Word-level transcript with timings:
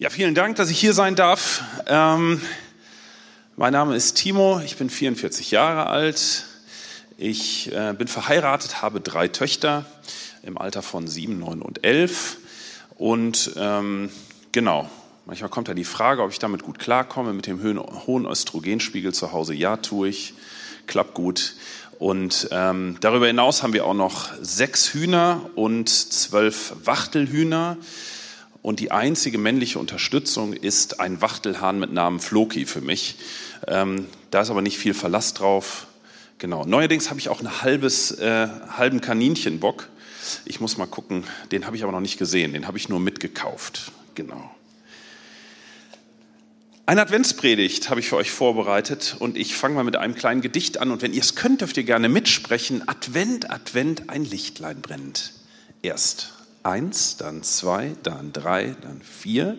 Ja, 0.00 0.10
vielen 0.10 0.36
Dank, 0.36 0.54
dass 0.54 0.70
ich 0.70 0.78
hier 0.78 0.92
sein 0.92 1.16
darf. 1.16 1.64
Ähm, 1.88 2.40
mein 3.56 3.72
Name 3.72 3.96
ist 3.96 4.14
Timo, 4.14 4.60
ich 4.64 4.76
bin 4.76 4.90
44 4.90 5.50
Jahre 5.50 5.88
alt. 5.88 6.44
Ich 7.16 7.72
äh, 7.72 7.94
bin 7.98 8.06
verheiratet, 8.06 8.80
habe 8.80 9.00
drei 9.00 9.26
Töchter 9.26 9.86
im 10.44 10.56
Alter 10.56 10.82
von 10.82 11.08
sieben, 11.08 11.40
neun 11.40 11.60
und 11.60 11.84
elf. 11.84 12.36
Und 12.94 13.50
ähm, 13.56 14.10
genau, 14.52 14.88
manchmal 15.26 15.50
kommt 15.50 15.66
da 15.66 15.74
die 15.74 15.82
Frage, 15.82 16.22
ob 16.22 16.30
ich 16.30 16.38
damit 16.38 16.62
gut 16.62 16.78
klarkomme 16.78 17.32
mit 17.32 17.48
dem 17.48 17.60
hohen 17.64 18.24
Östrogenspiegel 18.24 19.12
zu 19.12 19.32
Hause. 19.32 19.52
Ja, 19.54 19.78
tue 19.78 20.10
ich, 20.10 20.34
klappt 20.86 21.14
gut. 21.14 21.56
Und 21.98 22.46
ähm, 22.52 22.98
darüber 23.00 23.26
hinaus 23.26 23.64
haben 23.64 23.72
wir 23.72 23.84
auch 23.84 23.94
noch 23.94 24.28
sechs 24.40 24.94
Hühner 24.94 25.50
und 25.56 25.88
zwölf 25.88 26.74
Wachtelhühner. 26.84 27.78
Und 28.62 28.80
die 28.80 28.90
einzige 28.90 29.38
männliche 29.38 29.78
Unterstützung 29.78 30.52
ist 30.52 31.00
ein 31.00 31.20
Wachtelhahn 31.20 31.78
mit 31.78 31.92
Namen 31.92 32.20
Floki 32.20 32.66
für 32.66 32.80
mich. 32.80 33.16
Ähm, 33.66 34.06
da 34.30 34.42
ist 34.42 34.50
aber 34.50 34.62
nicht 34.62 34.78
viel 34.78 34.94
Verlass 34.94 35.34
drauf. 35.34 35.86
Genau. 36.38 36.64
Neuerdings 36.64 37.10
habe 37.10 37.20
ich 37.20 37.28
auch 37.28 37.40
einen 37.40 37.48
äh, 37.48 38.48
halben 38.76 39.00
Kaninchenbock. 39.00 39.88
Ich 40.44 40.60
muss 40.60 40.76
mal 40.76 40.86
gucken. 40.86 41.24
Den 41.52 41.66
habe 41.66 41.76
ich 41.76 41.82
aber 41.82 41.92
noch 41.92 42.00
nicht 42.00 42.18
gesehen. 42.18 42.52
Den 42.52 42.66
habe 42.66 42.78
ich 42.78 42.88
nur 42.88 43.00
mitgekauft. 43.00 43.92
Genau. 44.14 44.50
Eine 46.86 47.02
Adventspredigt 47.02 47.90
habe 47.90 48.00
ich 48.00 48.08
für 48.08 48.16
euch 48.16 48.30
vorbereitet 48.30 49.16
und 49.18 49.36
ich 49.36 49.54
fange 49.54 49.74
mal 49.74 49.84
mit 49.84 49.96
einem 49.96 50.14
kleinen 50.14 50.40
Gedicht 50.40 50.78
an. 50.78 50.90
Und 50.90 51.02
wenn 51.02 51.12
ihr 51.12 51.20
es 51.20 51.34
könnt, 51.34 51.60
dürft 51.60 51.76
ihr 51.76 51.84
gerne 51.84 52.08
mitsprechen. 52.08 52.88
Advent, 52.88 53.50
Advent, 53.50 54.08
ein 54.08 54.24
Lichtlein 54.24 54.80
brennt. 54.80 55.32
Erst 55.82 56.32
eins, 56.68 57.16
dann 57.16 57.42
zwei, 57.42 57.96
dann 58.02 58.32
drei, 58.32 58.76
dann 58.82 59.00
vier. 59.02 59.56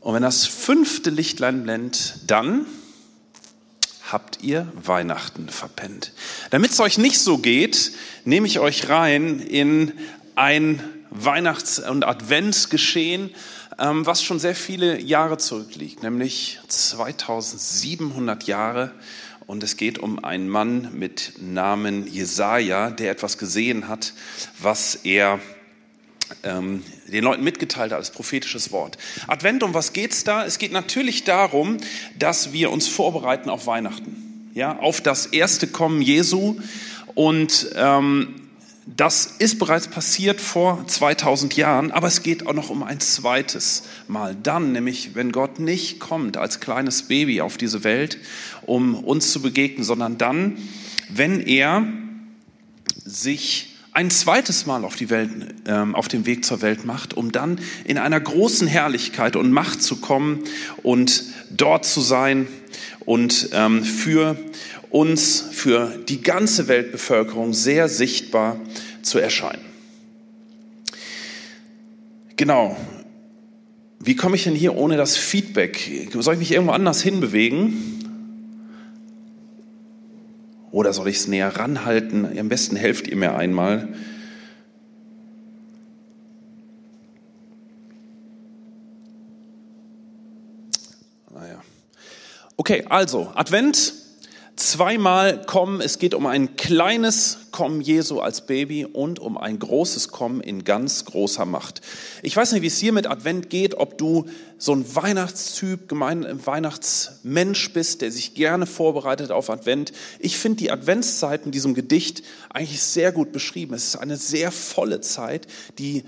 Und 0.00 0.14
wenn 0.14 0.22
das 0.22 0.46
fünfte 0.46 1.10
Lichtlein 1.10 1.62
blendet, 1.62 2.18
dann 2.26 2.66
habt 4.10 4.42
ihr 4.42 4.66
Weihnachten 4.74 5.48
verpennt. 5.48 6.12
Damit 6.50 6.72
es 6.72 6.80
euch 6.80 6.98
nicht 6.98 7.18
so 7.18 7.38
geht, 7.38 7.92
nehme 8.24 8.46
ich 8.46 8.58
euch 8.58 8.88
rein 8.88 9.38
in 9.40 9.92
ein 10.34 10.82
Weihnachts- 11.10 11.78
und 11.78 12.04
Adventsgeschehen, 12.04 13.30
ähm, 13.78 14.04
was 14.04 14.22
schon 14.22 14.38
sehr 14.38 14.54
viele 14.54 15.00
Jahre 15.00 15.38
zurückliegt, 15.38 16.02
nämlich 16.02 16.58
2700 16.68 18.44
Jahre. 18.44 18.92
Und 19.46 19.62
es 19.62 19.76
geht 19.76 19.98
um 19.98 20.24
einen 20.24 20.48
Mann 20.48 20.90
mit 20.98 21.34
Namen 21.40 22.06
Jesaja, 22.06 22.90
der 22.90 23.10
etwas 23.10 23.38
gesehen 23.38 23.88
hat, 23.88 24.12
was 24.60 24.94
er 24.94 25.40
ähm, 26.42 26.82
den 27.06 27.24
Leuten 27.24 27.44
mitgeteilt 27.44 27.92
als 27.92 28.10
prophetisches 28.10 28.72
Wort. 28.72 28.98
Advent, 29.26 29.62
um 29.62 29.74
was 29.74 29.92
geht's 29.92 30.24
da? 30.24 30.44
Es 30.44 30.58
geht 30.58 30.72
natürlich 30.72 31.24
darum, 31.24 31.78
dass 32.18 32.52
wir 32.52 32.70
uns 32.70 32.88
vorbereiten 32.88 33.50
auf 33.50 33.66
Weihnachten, 33.66 34.50
ja, 34.54 34.78
auf 34.78 35.00
das 35.00 35.26
erste 35.26 35.66
Kommen 35.66 36.02
Jesu. 36.02 36.56
Und 37.14 37.70
ähm, 37.76 38.34
das 38.86 39.26
ist 39.38 39.58
bereits 39.58 39.86
passiert 39.86 40.40
vor 40.40 40.84
2000 40.86 41.56
Jahren, 41.56 41.92
aber 41.92 42.08
es 42.08 42.22
geht 42.22 42.46
auch 42.46 42.52
noch 42.52 42.68
um 42.68 42.82
ein 42.82 42.98
zweites 42.98 43.84
Mal. 44.08 44.36
Dann, 44.42 44.72
nämlich, 44.72 45.14
wenn 45.14 45.30
Gott 45.30 45.60
nicht 45.60 46.00
kommt 46.00 46.36
als 46.36 46.58
kleines 46.58 47.04
Baby 47.04 47.40
auf 47.40 47.56
diese 47.56 47.84
Welt, 47.84 48.18
um 48.62 48.96
uns 48.96 49.30
zu 49.30 49.40
begegnen, 49.40 49.84
sondern 49.84 50.18
dann, 50.18 50.56
wenn 51.08 51.40
er 51.40 51.86
sich 53.04 53.71
ein 53.92 54.10
zweites 54.10 54.66
Mal 54.66 54.84
auf, 54.84 54.96
die 54.96 55.10
Welt, 55.10 55.30
ähm, 55.66 55.94
auf 55.94 56.08
dem 56.08 56.24
Weg 56.24 56.44
zur 56.44 56.62
Welt 56.62 56.84
macht, 56.84 57.14
um 57.14 57.30
dann 57.30 57.58
in 57.84 57.98
einer 57.98 58.20
großen 58.20 58.66
Herrlichkeit 58.66 59.36
und 59.36 59.52
Macht 59.52 59.82
zu 59.82 59.96
kommen 59.96 60.44
und 60.82 61.24
dort 61.50 61.84
zu 61.84 62.00
sein 62.00 62.48
und 63.00 63.50
ähm, 63.52 63.84
für 63.84 64.36
uns, 64.90 65.44
für 65.52 65.98
die 66.08 66.22
ganze 66.22 66.68
Weltbevölkerung 66.68 67.52
sehr 67.52 67.88
sichtbar 67.88 68.58
zu 69.02 69.18
erscheinen. 69.18 69.64
Genau. 72.36 72.76
Wie 74.00 74.16
komme 74.16 74.36
ich 74.36 74.44
denn 74.44 74.54
hier 74.54 74.74
ohne 74.74 74.96
das 74.96 75.16
Feedback? 75.16 76.08
Soll 76.18 76.34
ich 76.34 76.40
mich 76.40 76.52
irgendwo 76.52 76.72
anders 76.72 77.02
hinbewegen? 77.02 77.91
Oder 80.72 80.94
soll 80.94 81.08
ich 81.08 81.16
es 81.16 81.28
näher 81.28 81.54
ranhalten? 81.54 82.26
Am 82.38 82.48
besten 82.48 82.76
helft 82.76 83.06
ihr 83.06 83.16
mir 83.16 83.36
einmal. 83.36 83.88
Naja. 91.30 91.62
Okay, 92.56 92.84
also 92.88 93.30
Advent 93.34 94.01
zweimal 94.56 95.42
kommen. 95.42 95.80
Es 95.80 95.98
geht 95.98 96.14
um 96.14 96.26
ein 96.26 96.56
kleines 96.56 97.38
Kommen 97.52 97.80
Jesu 97.80 98.20
als 98.20 98.46
Baby 98.46 98.86
und 98.86 99.18
um 99.18 99.36
ein 99.36 99.58
großes 99.58 100.08
Kommen 100.08 100.40
in 100.40 100.64
ganz 100.64 101.04
großer 101.04 101.44
Macht. 101.44 101.80
Ich 102.22 102.36
weiß 102.36 102.52
nicht, 102.52 102.62
wie 102.62 102.68
es 102.68 102.78
hier 102.78 102.92
mit 102.92 103.06
Advent 103.06 103.50
geht, 103.50 103.74
ob 103.74 103.98
du 103.98 104.26
so 104.58 104.72
ein 104.74 104.94
Weihnachtstyp, 104.94 105.88
gemein, 105.88 106.26
Weihnachtsmensch 106.46 107.72
bist, 107.72 108.00
der 108.00 108.12
sich 108.12 108.34
gerne 108.34 108.66
vorbereitet 108.66 109.30
auf 109.30 109.50
Advent. 109.50 109.92
Ich 110.18 110.38
finde 110.38 110.58
die 110.58 110.70
Adventszeit 110.70 111.44
in 111.44 111.52
diesem 111.52 111.74
Gedicht 111.74 112.22
eigentlich 112.50 112.80
sehr 112.82 113.12
gut 113.12 113.32
beschrieben. 113.32 113.74
Es 113.74 113.88
ist 113.88 113.96
eine 113.96 114.16
sehr 114.16 114.52
volle 114.52 115.00
Zeit, 115.00 115.46
die 115.78 116.04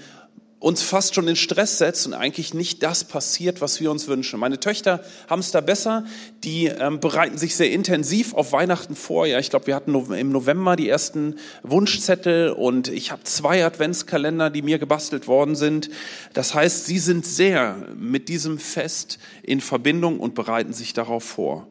uns 0.65 0.81
fast 0.81 1.15
schon 1.15 1.29
in 1.29 1.37
Stress 1.37 1.77
setzt 1.77 2.07
und 2.07 2.15
eigentlich 2.15 2.55
nicht 2.55 2.83
das 2.83 3.05
passiert, 3.05 3.61
was 3.61 3.81
wir 3.81 3.91
uns 3.91 4.09
wünschen. 4.09 4.41
Meine 4.41 4.59
Töchter 4.59 5.05
haben 5.29 5.41
es 5.41 5.51
da 5.51 5.61
besser, 5.61 6.07
die 6.43 6.69
ähm, 6.69 7.01
bereiten 7.01 7.37
sich 7.37 7.55
sehr 7.55 7.71
intensiv 7.71 8.33
auf 8.33 8.53
Weihnachten 8.53 8.97
vor. 8.97 9.27
Ja, 9.27 9.39
ich 9.39 9.51
glaube, 9.51 9.67
wir 9.67 9.75
hatten 9.75 9.95
im 10.15 10.33
November 10.33 10.75
die 10.75 10.89
ersten 10.89 11.37
Wunschzettel 11.65 12.49
und 12.49 12.89
ich 12.89 13.13
habe 13.13 13.25
zwei 13.25 13.63
Adventskalender, 13.63 14.49
die 14.49 14.63
mir 14.63 14.79
gebastelt 14.79 15.29
worden 15.29 15.55
sind. 15.55 15.91
Das 16.33 16.55
heißt, 16.55 16.87
sie 16.87 16.99
sind 16.99 17.27
sehr 17.27 17.77
mit 17.95 18.31
diesem 18.31 18.59
Fest 18.59 19.19
in 19.43 19.61
Verbindung 19.61 20.19
und 20.19 20.35
bereiten 20.35 20.73
sich 20.73 20.95
darauf 20.95 21.25
vor. 21.25 21.69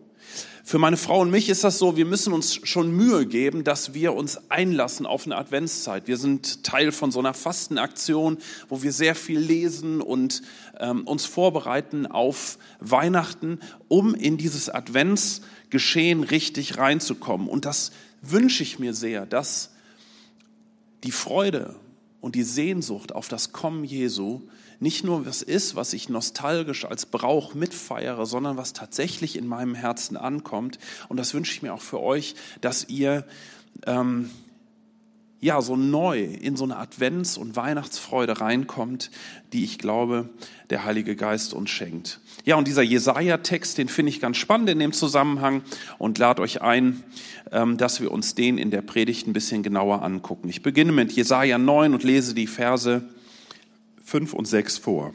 Für 0.66 0.80
meine 0.80 0.96
Frau 0.96 1.20
und 1.20 1.30
mich 1.30 1.50
ist 1.50 1.66
das 1.66 1.78
so, 1.78 1.98
wir 1.98 2.06
müssen 2.06 2.32
uns 2.32 2.56
schon 2.64 2.96
Mühe 2.96 3.26
geben, 3.26 3.66
dass 3.66 3.94
wir 3.94 4.14
uns 4.14 4.50
einlassen 4.50 5.06
auf 5.06 5.26
eine 5.26 5.36
Adventszeit. 5.36 6.08
Wir 6.08 6.16
sind 6.16 6.64
Teil 6.64 6.94
von 6.94 7.12
so 7.12 7.20
einer 7.20 7.34
Fastenaktion, 7.34 8.38
wo 8.70 8.82
wir 8.82 8.94
sehr 8.94 9.14
viel 9.14 9.40
lesen 9.40 10.00
und 10.00 10.42
ähm, 10.80 11.06
uns 11.06 11.26
vorbereiten 11.26 12.06
auf 12.06 12.58
Weihnachten, 12.80 13.60
um 13.90 14.16
in 14.16 14.38
dieses 14.38 14.70
Adventsgeschehen 14.70 16.24
richtig 16.24 16.78
reinzukommen. 16.78 17.50
Und 17.50 17.66
das 17.66 17.92
wünsche 18.22 18.64
ich 18.64 18.80
mir 18.80 18.94
sehr, 18.94 19.26
dass 19.26 19.72
die 21.04 21.12
Freude 21.12 21.76
und 22.22 22.36
die 22.36 22.44
Sehnsucht 22.44 23.14
auf 23.14 23.28
das 23.28 23.52
Kommen 23.52 23.84
Jesu 23.84 24.44
nicht 24.84 25.06
nur 25.06 25.26
was 25.26 25.42
ist, 25.42 25.76
was 25.76 25.94
ich 25.94 26.10
nostalgisch 26.10 26.84
als 26.86 27.06
Brauch 27.06 27.54
mitfeiere, 27.54 28.26
sondern 28.26 28.58
was 28.58 28.74
tatsächlich 28.74 29.38
in 29.38 29.48
meinem 29.48 29.76
Herzen 29.76 30.18
ankommt. 30.18 30.78
Und 31.08 31.18
das 31.18 31.34
wünsche 31.34 31.54
ich 31.54 31.64
mir 31.64 31.74
auch 31.74 31.82
für 31.82 32.02
euch, 32.02 32.36
dass 32.60 32.90
ihr 32.90 33.26
ähm, 33.88 34.30
ja 35.40 35.62
so 35.62 35.78
neu 35.78 36.24
in 36.24 36.58
so 36.58 36.66
eine 36.66 36.78
Advents- 36.78 37.38
und 37.38 37.56
Weihnachtsfreude 37.56 38.42
reinkommt, 38.42 39.10
die 39.54 39.64
ich 39.64 39.78
glaube, 39.78 40.30
der 40.70 40.84
Heilige 40.84 41.16
Geist 41.16 41.54
uns 41.54 41.70
schenkt. 41.70 42.20
Ja, 42.44 42.58
und 42.58 42.68
dieser 42.68 42.82
Jesaja-Text, 42.82 43.78
den 43.78 43.88
finde 43.88 44.10
ich 44.10 44.20
ganz 44.20 44.36
spannend 44.36 44.70
in 44.70 44.80
dem 44.80 44.92
Zusammenhang 44.92 45.62
und 45.98 46.18
lade 46.18 46.42
euch 46.42 46.62
ein, 46.62 47.04
ähm, 47.54 47.78
dass 47.78 48.02
wir 48.02 48.12
uns 48.12 48.36
den 48.36 48.58
in 48.58 48.70
der 48.70 48.82
Predigt 48.82 49.28
ein 49.28 49.34
bisschen 49.34 49.64
genauer 49.64 50.02
angucken. 50.02 50.50
Ich 50.50 50.62
beginne 50.62 50.92
mit 50.92 51.14
Jesaja 51.14 51.58
9 51.58 51.94
und 51.94 52.04
lese 52.04 52.36
die 52.36 52.48
Verse 52.48 53.04
5 54.04 54.34
und 54.34 54.46
6 54.46 54.78
vor. 54.78 55.14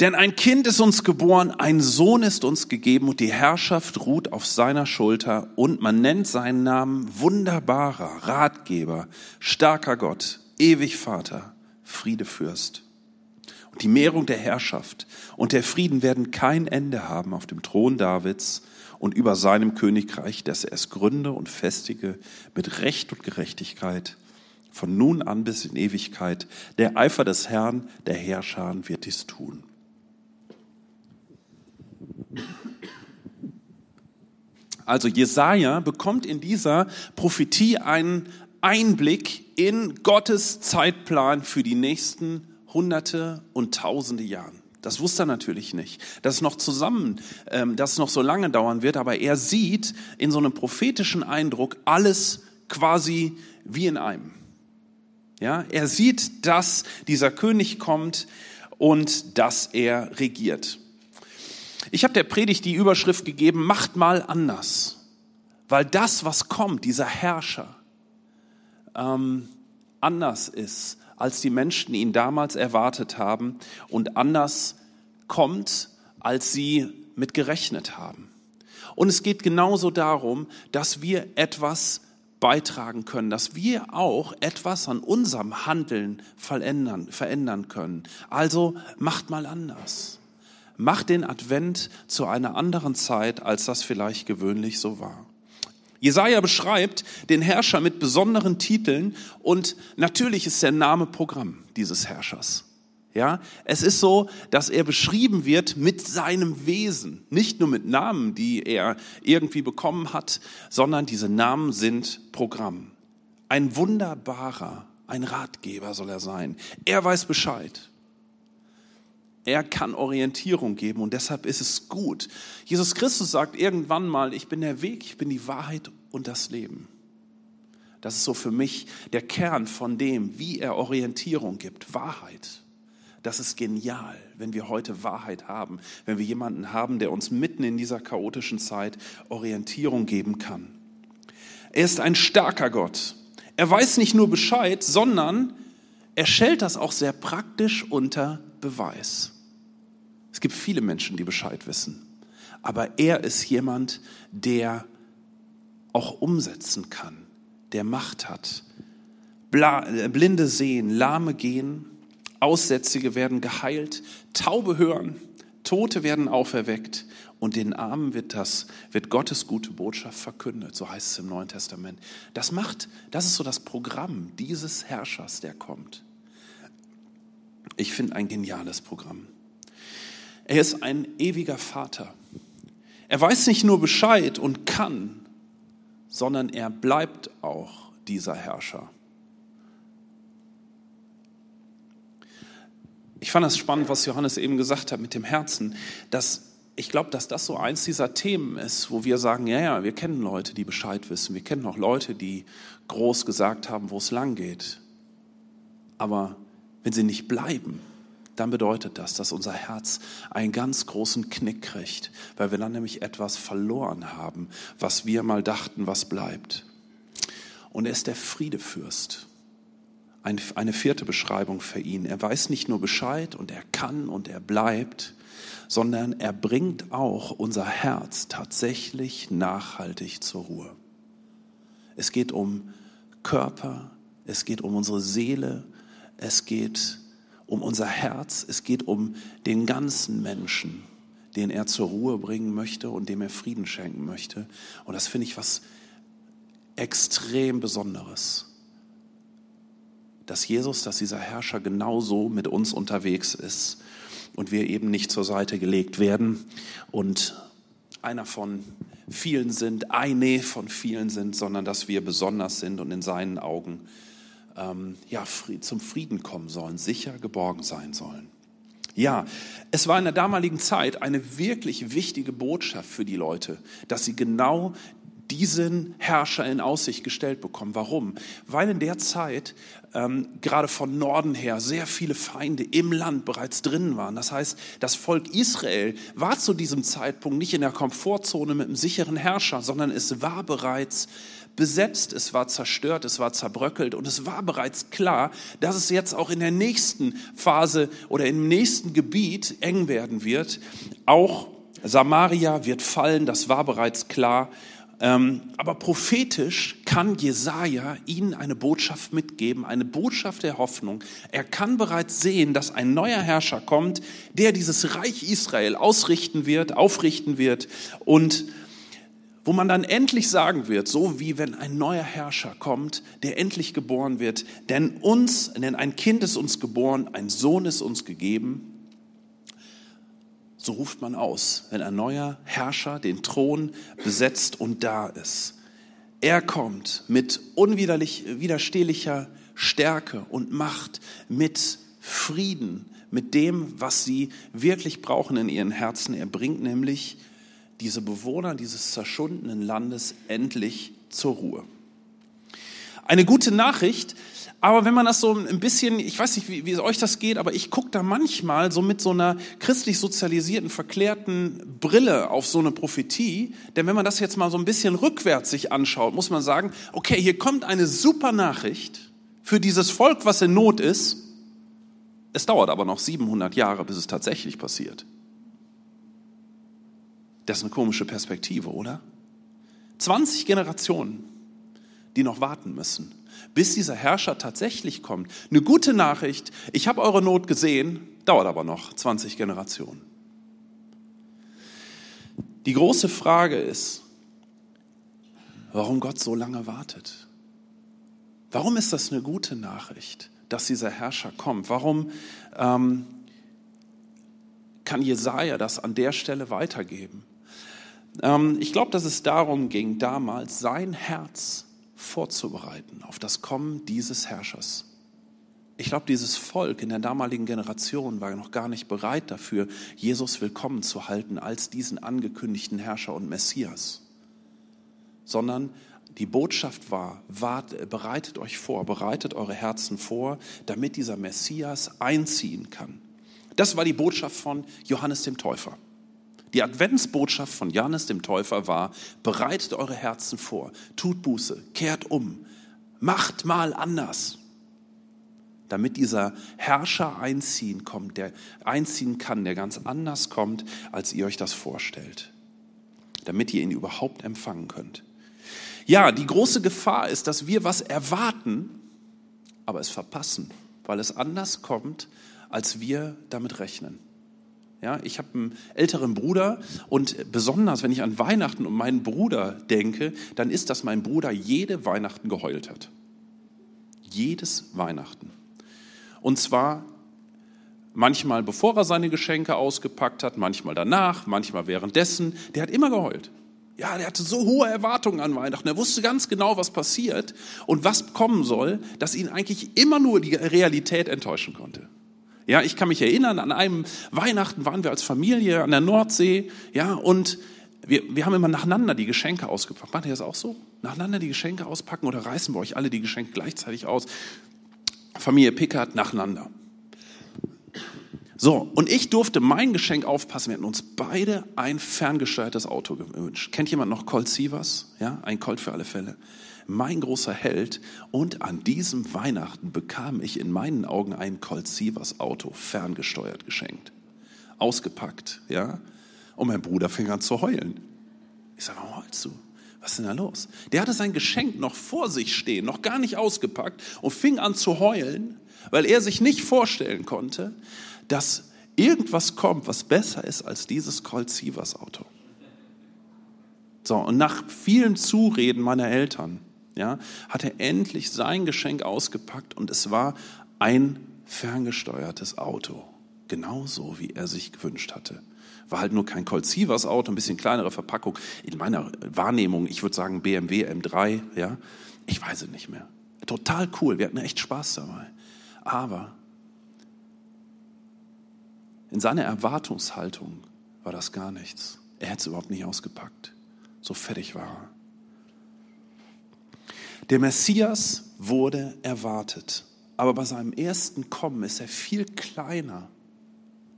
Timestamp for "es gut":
121.60-122.28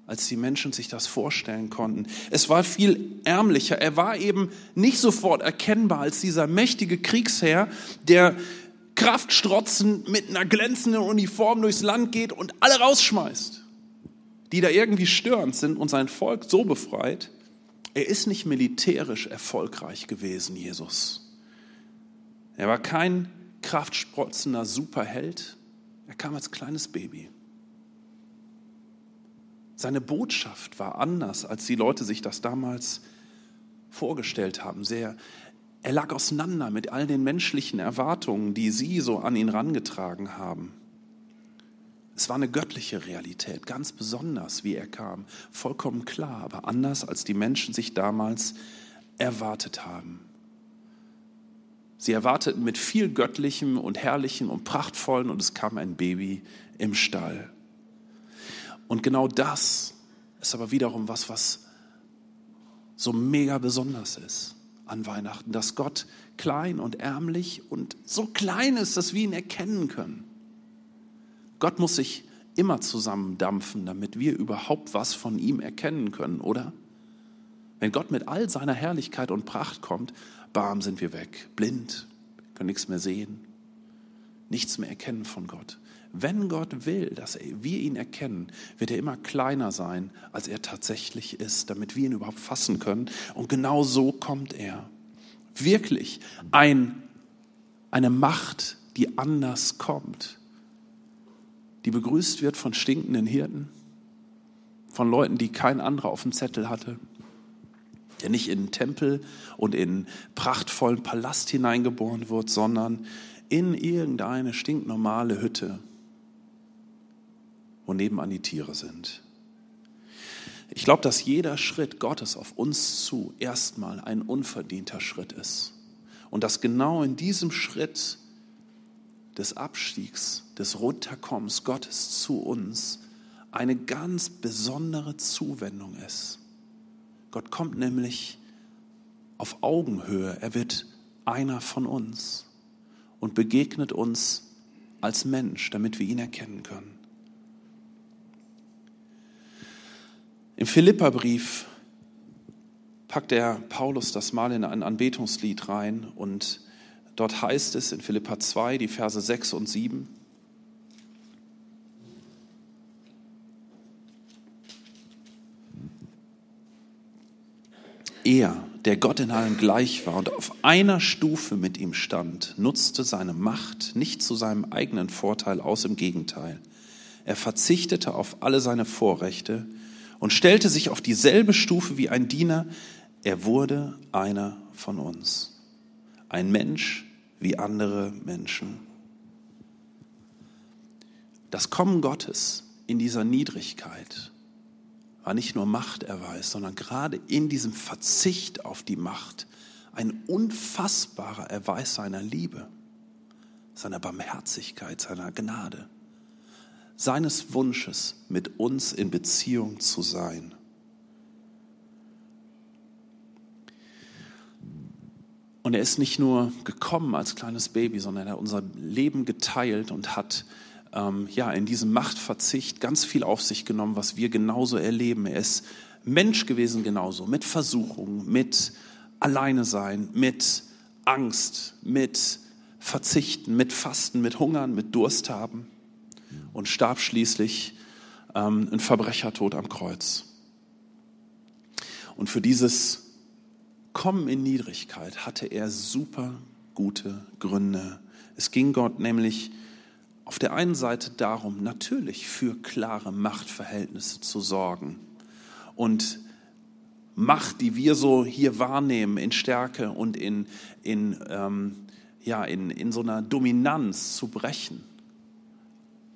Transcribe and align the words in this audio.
als 0.06 0.28
die 0.28 0.36
Menschen 0.36 0.72
sich 0.72 0.88
das 0.88 1.06
vorstellen 1.06 1.70
konnten. 1.70 2.06
Es 2.30 2.48
war 2.48 2.64
viel 2.64 3.20
ärmlicher. 3.24 3.80
Er 3.80 3.96
war 3.96 4.16
eben 4.16 4.50
nicht 4.74 4.98
sofort 4.98 5.42
erkennbar 5.42 6.00
als 6.00 6.20
dieser 6.20 6.46
mächtige 6.46 6.98
Kriegsherr, 6.98 7.68
der 8.06 8.36
kraftstrotzend 8.94 10.08
mit 10.08 10.28
einer 10.28 10.44
glänzenden 10.44 11.02
Uniform 11.02 11.62
durchs 11.62 11.82
Land 11.82 12.12
geht 12.12 12.32
und 12.32 12.52
alle 12.60 12.78
rausschmeißt, 12.78 13.64
die 14.52 14.60
da 14.60 14.68
irgendwie 14.68 15.06
störend 15.06 15.56
sind 15.56 15.76
und 15.76 15.88
sein 15.88 16.08
Volk 16.08 16.44
so 16.48 16.64
befreit. 16.64 17.30
Er 17.94 18.08
ist 18.08 18.26
nicht 18.26 18.46
militärisch 18.46 19.26
erfolgreich 19.26 20.06
gewesen, 20.08 20.56
Jesus. 20.56 21.21
Er 22.56 22.68
war 22.68 22.78
kein 22.78 23.30
kraftsprotzender 23.62 24.64
Superheld. 24.64 25.56
Er 26.06 26.14
kam 26.14 26.34
als 26.34 26.50
kleines 26.50 26.88
Baby. 26.88 27.30
Seine 29.76 30.00
Botschaft 30.00 30.78
war 30.78 30.98
anders, 30.98 31.44
als 31.44 31.66
die 31.66 31.74
Leute 31.74 32.04
sich 32.04 32.22
das 32.22 32.40
damals 32.40 33.00
vorgestellt 33.90 34.64
haben. 34.64 34.84
Sehr, 34.84 35.16
er 35.82 35.92
lag 35.92 36.12
auseinander 36.12 36.70
mit 36.70 36.92
all 36.92 37.06
den 37.06 37.24
menschlichen 37.24 37.80
Erwartungen, 37.80 38.54
die 38.54 38.70
sie 38.70 39.00
so 39.00 39.18
an 39.18 39.34
ihn 39.34 39.48
rangetragen 39.48 40.36
haben. 40.36 40.72
Es 42.14 42.28
war 42.28 42.36
eine 42.36 42.48
göttliche 42.48 43.06
Realität, 43.06 43.66
ganz 43.66 43.90
besonders, 43.90 44.62
wie 44.62 44.76
er 44.76 44.86
kam. 44.86 45.24
Vollkommen 45.50 46.04
klar, 46.04 46.42
aber 46.44 46.68
anders, 46.68 47.08
als 47.08 47.24
die 47.24 47.34
Menschen 47.34 47.74
sich 47.74 47.94
damals 47.94 48.54
erwartet 49.18 49.86
haben. 49.86 50.20
Sie 52.02 52.10
erwarteten 52.10 52.64
mit 52.64 52.78
viel 52.78 53.10
Göttlichem 53.10 53.78
und 53.78 53.96
Herrlichem 53.96 54.50
und 54.50 54.64
Prachtvollen 54.64 55.30
und 55.30 55.40
es 55.40 55.54
kam 55.54 55.78
ein 55.78 55.94
Baby 55.94 56.42
im 56.76 56.94
Stall. 56.94 57.48
Und 58.88 59.04
genau 59.04 59.28
das 59.28 59.94
ist 60.40 60.52
aber 60.52 60.72
wiederum 60.72 61.06
was, 61.06 61.28
was 61.28 61.60
so 62.96 63.12
mega 63.12 63.58
besonders 63.58 64.16
ist 64.16 64.56
an 64.84 65.06
Weihnachten, 65.06 65.52
dass 65.52 65.76
Gott 65.76 66.08
klein 66.36 66.80
und 66.80 66.96
ärmlich 66.96 67.70
und 67.70 67.96
so 68.04 68.26
klein 68.26 68.78
ist, 68.78 68.96
dass 68.96 69.14
wir 69.14 69.22
ihn 69.22 69.32
erkennen 69.32 69.86
können. 69.86 70.24
Gott 71.60 71.78
muss 71.78 71.94
sich 71.94 72.24
immer 72.56 72.80
zusammendampfen, 72.80 73.86
damit 73.86 74.18
wir 74.18 74.36
überhaupt 74.36 74.92
was 74.92 75.14
von 75.14 75.38
ihm 75.38 75.60
erkennen 75.60 76.10
können, 76.10 76.40
oder? 76.40 76.72
Wenn 77.78 77.92
Gott 77.92 78.10
mit 78.10 78.26
all 78.26 78.50
seiner 78.50 78.74
Herrlichkeit 78.74 79.30
und 79.30 79.44
Pracht 79.44 79.82
kommt, 79.82 80.12
bam, 80.52 80.82
sind 80.82 81.00
wir 81.00 81.12
weg, 81.12 81.48
blind, 81.56 82.06
können 82.54 82.68
nichts 82.68 82.88
mehr 82.88 82.98
sehen, 82.98 83.40
nichts 84.48 84.78
mehr 84.78 84.88
erkennen 84.88 85.24
von 85.24 85.46
Gott. 85.46 85.78
Wenn 86.12 86.50
Gott 86.50 86.84
will, 86.84 87.06
dass 87.06 87.38
wir 87.40 87.78
ihn 87.78 87.96
erkennen, 87.96 88.48
wird 88.76 88.90
er 88.90 88.98
immer 88.98 89.16
kleiner 89.16 89.72
sein, 89.72 90.10
als 90.30 90.46
er 90.46 90.60
tatsächlich 90.60 91.40
ist, 91.40 91.70
damit 91.70 91.96
wir 91.96 92.04
ihn 92.04 92.12
überhaupt 92.12 92.38
fassen 92.38 92.78
können. 92.78 93.08
Und 93.34 93.48
genau 93.48 93.82
so 93.82 94.12
kommt 94.12 94.52
er. 94.52 94.90
Wirklich 95.54 96.20
ein, 96.50 97.02
eine 97.90 98.10
Macht, 98.10 98.76
die 98.98 99.16
anders 99.16 99.78
kommt, 99.78 100.38
die 101.86 101.90
begrüßt 101.90 102.42
wird 102.42 102.58
von 102.58 102.74
stinkenden 102.74 103.26
Hirten, 103.26 103.68
von 104.88 105.10
Leuten, 105.10 105.38
die 105.38 105.48
kein 105.48 105.80
anderer 105.80 106.10
auf 106.10 106.22
dem 106.22 106.32
Zettel 106.32 106.68
hatte, 106.68 106.98
der 108.22 108.30
nicht 108.30 108.48
in 108.48 108.64
den 108.64 108.70
Tempel 108.70 109.20
und 109.56 109.74
in 109.74 110.06
prachtvollen 110.34 111.02
Palast 111.02 111.50
hineingeboren 111.50 112.28
wird, 112.28 112.50
sondern 112.50 113.06
in 113.48 113.74
irgendeine 113.74 114.54
stinknormale 114.54 115.40
Hütte 115.40 115.78
wo 117.86 117.92
nebenan 117.92 118.30
die 118.30 118.40
Tiere 118.40 118.74
sind. 118.74 119.22
Ich 120.70 120.84
glaube, 120.84 121.02
dass 121.02 121.24
jeder 121.24 121.58
Schritt 121.58 122.00
Gottes 122.00 122.36
auf 122.36 122.52
uns 122.52 123.04
zu 123.04 123.34
erstmal 123.38 124.00
ein 124.00 124.22
unverdienter 124.22 125.00
Schritt 125.00 125.32
ist. 125.32 125.74
Und 126.30 126.44
dass 126.44 126.62
genau 126.62 127.02
in 127.02 127.16
diesem 127.16 127.50
Schritt 127.50 128.16
des 129.36 129.56
Abstiegs, 129.56 130.44
des 130.56 130.80
Runterkommens 130.80 131.64
Gottes 131.64 132.22
zu 132.22 132.38
uns 132.40 133.00
eine 133.50 133.76
ganz 133.76 134.30
besondere 134.30 135.18
Zuwendung 135.18 135.96
ist. 135.96 136.38
Gott 137.32 137.50
kommt 137.50 137.76
nämlich 137.76 138.38
auf 139.38 139.62
Augenhöhe. 139.62 140.36
Er 140.40 140.54
wird 140.54 140.86
einer 141.24 141.60
von 141.60 141.86
uns 141.86 142.46
und 143.18 143.34
begegnet 143.34 143.90
uns 143.90 144.52
als 145.00 145.24
Mensch, 145.24 145.70
damit 145.70 145.98
wir 145.98 146.06
ihn 146.06 146.18
erkennen 146.18 146.62
können. 146.62 146.98
Im 150.56 150.66
Philipperbrief 150.66 151.66
packt 153.08 153.30
der 153.30 153.54
Paulus 153.68 154.12
das 154.12 154.32
mal 154.32 154.52
in 154.52 154.64
ein 154.64 154.82
Anbetungslied 154.82 155.68
rein 155.68 156.06
und 156.14 156.60
dort 157.16 157.42
heißt 157.42 157.74
es 157.74 157.92
in 157.92 158.00
Philippa 158.00 158.38
2, 158.38 158.78
die 158.78 158.88
Verse 158.88 159.20
6 159.20 159.54
und 159.54 159.68
7, 159.68 160.08
Er, 168.32 168.64
der 168.86 168.96
Gott 168.96 169.20
in 169.20 169.30
allem 169.30 169.58
gleich 169.58 170.06
war 170.06 170.16
und 170.16 170.32
auf 170.32 170.54
einer 170.62 171.00
Stufe 171.00 171.56
mit 171.56 171.76
ihm 171.76 171.92
stand, 171.92 172.54
nutzte 172.56 173.04
seine 173.04 173.34
Macht 173.34 173.94
nicht 173.94 174.22
zu 174.22 174.34
seinem 174.34 174.64
eigenen 174.72 175.10
Vorteil 175.10 175.60
aus, 175.60 175.84
im 175.84 175.96
Gegenteil. 175.96 176.58
Er 177.26 177.36
verzichtete 177.36 178.14
auf 178.14 178.38
alle 178.40 178.60
seine 178.60 178.86
Vorrechte, 178.86 179.66
und 180.22 180.32
stellte 180.32 180.68
sich 180.68 180.88
auf 180.88 181.00
dieselbe 181.00 181.52
Stufe 181.52 181.98
wie 181.98 182.08
ein 182.08 182.28
Diener. 182.28 182.66
Er 183.24 183.44
wurde 183.44 183.98
einer 184.12 184.56
von 184.72 185.00
uns. 185.00 185.60
Ein 186.28 186.52
Mensch 186.52 187.04
wie 187.40 187.58
andere 187.58 188.12
Menschen. 188.24 188.78
Das 191.50 191.70
Kommen 191.70 192.00
Gottes 192.02 192.62
in 192.86 193.00
dieser 193.00 193.24
Niedrigkeit 193.24 194.30
war 195.22 195.34
nicht 195.34 195.54
nur 195.54 195.66
Machterweis, 195.66 196.50
sondern 196.50 196.74
gerade 196.74 197.20
in 197.28 197.48
diesem 197.48 197.72
Verzicht 197.72 198.64
auf 198.64 198.82
die 198.82 198.96
Macht 198.96 199.46
ein 199.92 200.22
unfassbarer 200.26 201.50
Erweis 201.50 201.94
seiner 201.94 202.22
Liebe, 202.22 202.68
seiner 203.74 204.00
Barmherzigkeit, 204.00 205.00
seiner 205.00 205.30
Gnade 205.32 205.88
seines 207.02 207.52
Wunsches, 207.52 208.14
mit 208.28 208.60
uns 208.60 208.92
in 208.92 209.10
Beziehung 209.10 209.80
zu 209.80 210.02
sein. 210.02 210.54
Und 215.64 215.74
er 215.74 215.80
ist 215.80 215.98
nicht 215.98 216.18
nur 216.18 216.52
gekommen 216.64 217.14
als 217.14 217.34
kleines 217.34 217.68
Baby, 217.68 217.98
sondern 217.98 218.26
er 218.26 218.32
hat 218.34 218.38
unser 218.38 218.62
Leben 218.76 219.24
geteilt 219.24 219.90
und 219.90 220.16
hat 220.16 220.44
ähm, 220.92 221.28
ja 221.30 221.50
in 221.50 221.66
diesem 221.66 221.92
Machtverzicht 221.92 222.80
ganz 222.80 223.04
viel 223.04 223.22
auf 223.22 223.42
sich 223.42 223.64
genommen, 223.64 223.96
was 223.96 224.16
wir 224.16 224.28
genauso 224.28 224.76
erleben. 224.76 225.26
Er 225.26 225.40
ist 225.40 225.64
Mensch 226.04 226.46
gewesen 226.46 226.82
genauso, 226.82 227.26
mit 227.26 227.44
Versuchung, 227.44 228.26
mit 228.30 228.72
Alleine 229.20 229.64
sein, 229.64 230.08
mit 230.12 230.64
Angst, 231.04 231.74
mit 231.82 232.40
Verzichten, 232.78 233.56
mit 233.56 233.72
Fasten, 233.72 234.20
mit 234.20 234.40
Hungern, 234.40 234.74
mit 234.74 234.94
Durst 234.94 235.30
haben 235.30 235.68
und 236.52 236.68
starb 236.68 236.98
schließlich 236.98 237.74
ähm, 238.34 238.68
ein 238.72 238.80
Verbrechertod 238.80 239.54
am 239.54 239.68
Kreuz. 239.68 240.24
Und 242.16 242.28
für 242.28 242.40
dieses 242.40 243.02
Kommen 243.92 244.28
in 244.28 244.42
Niedrigkeit 244.42 245.26
hatte 245.26 245.46
er 245.46 245.70
super 245.70 246.34
gute 246.74 247.26
Gründe. 247.38 248.00
Es 248.36 248.50
ging 248.50 248.72
Gott 248.72 248.98
nämlich 248.98 249.50
auf 250.24 250.38
der 250.38 250.52
einen 250.54 250.74
Seite 250.74 251.10
darum, 251.10 251.62
natürlich 251.62 252.28
für 252.28 252.54
klare 252.54 253.12
Machtverhältnisse 253.12 254.20
zu 254.20 254.40
sorgen 254.40 254.98
und 255.74 256.20
Macht, 257.14 257.60
die 257.60 257.76
wir 257.76 257.94
so 257.94 258.24
hier 258.24 258.58
wahrnehmen 258.58 259.18
in 259.18 259.32
Stärke 259.32 259.90
und 259.90 260.16
in, 260.16 260.46
in, 260.82 261.18
ähm, 261.28 261.76
ja, 262.24 262.42
in, 262.44 262.70
in 262.70 262.90
so 262.90 263.02
einer 263.02 263.20
Dominanz 263.20 264.16
zu 264.16 264.28
brechen. 264.28 264.82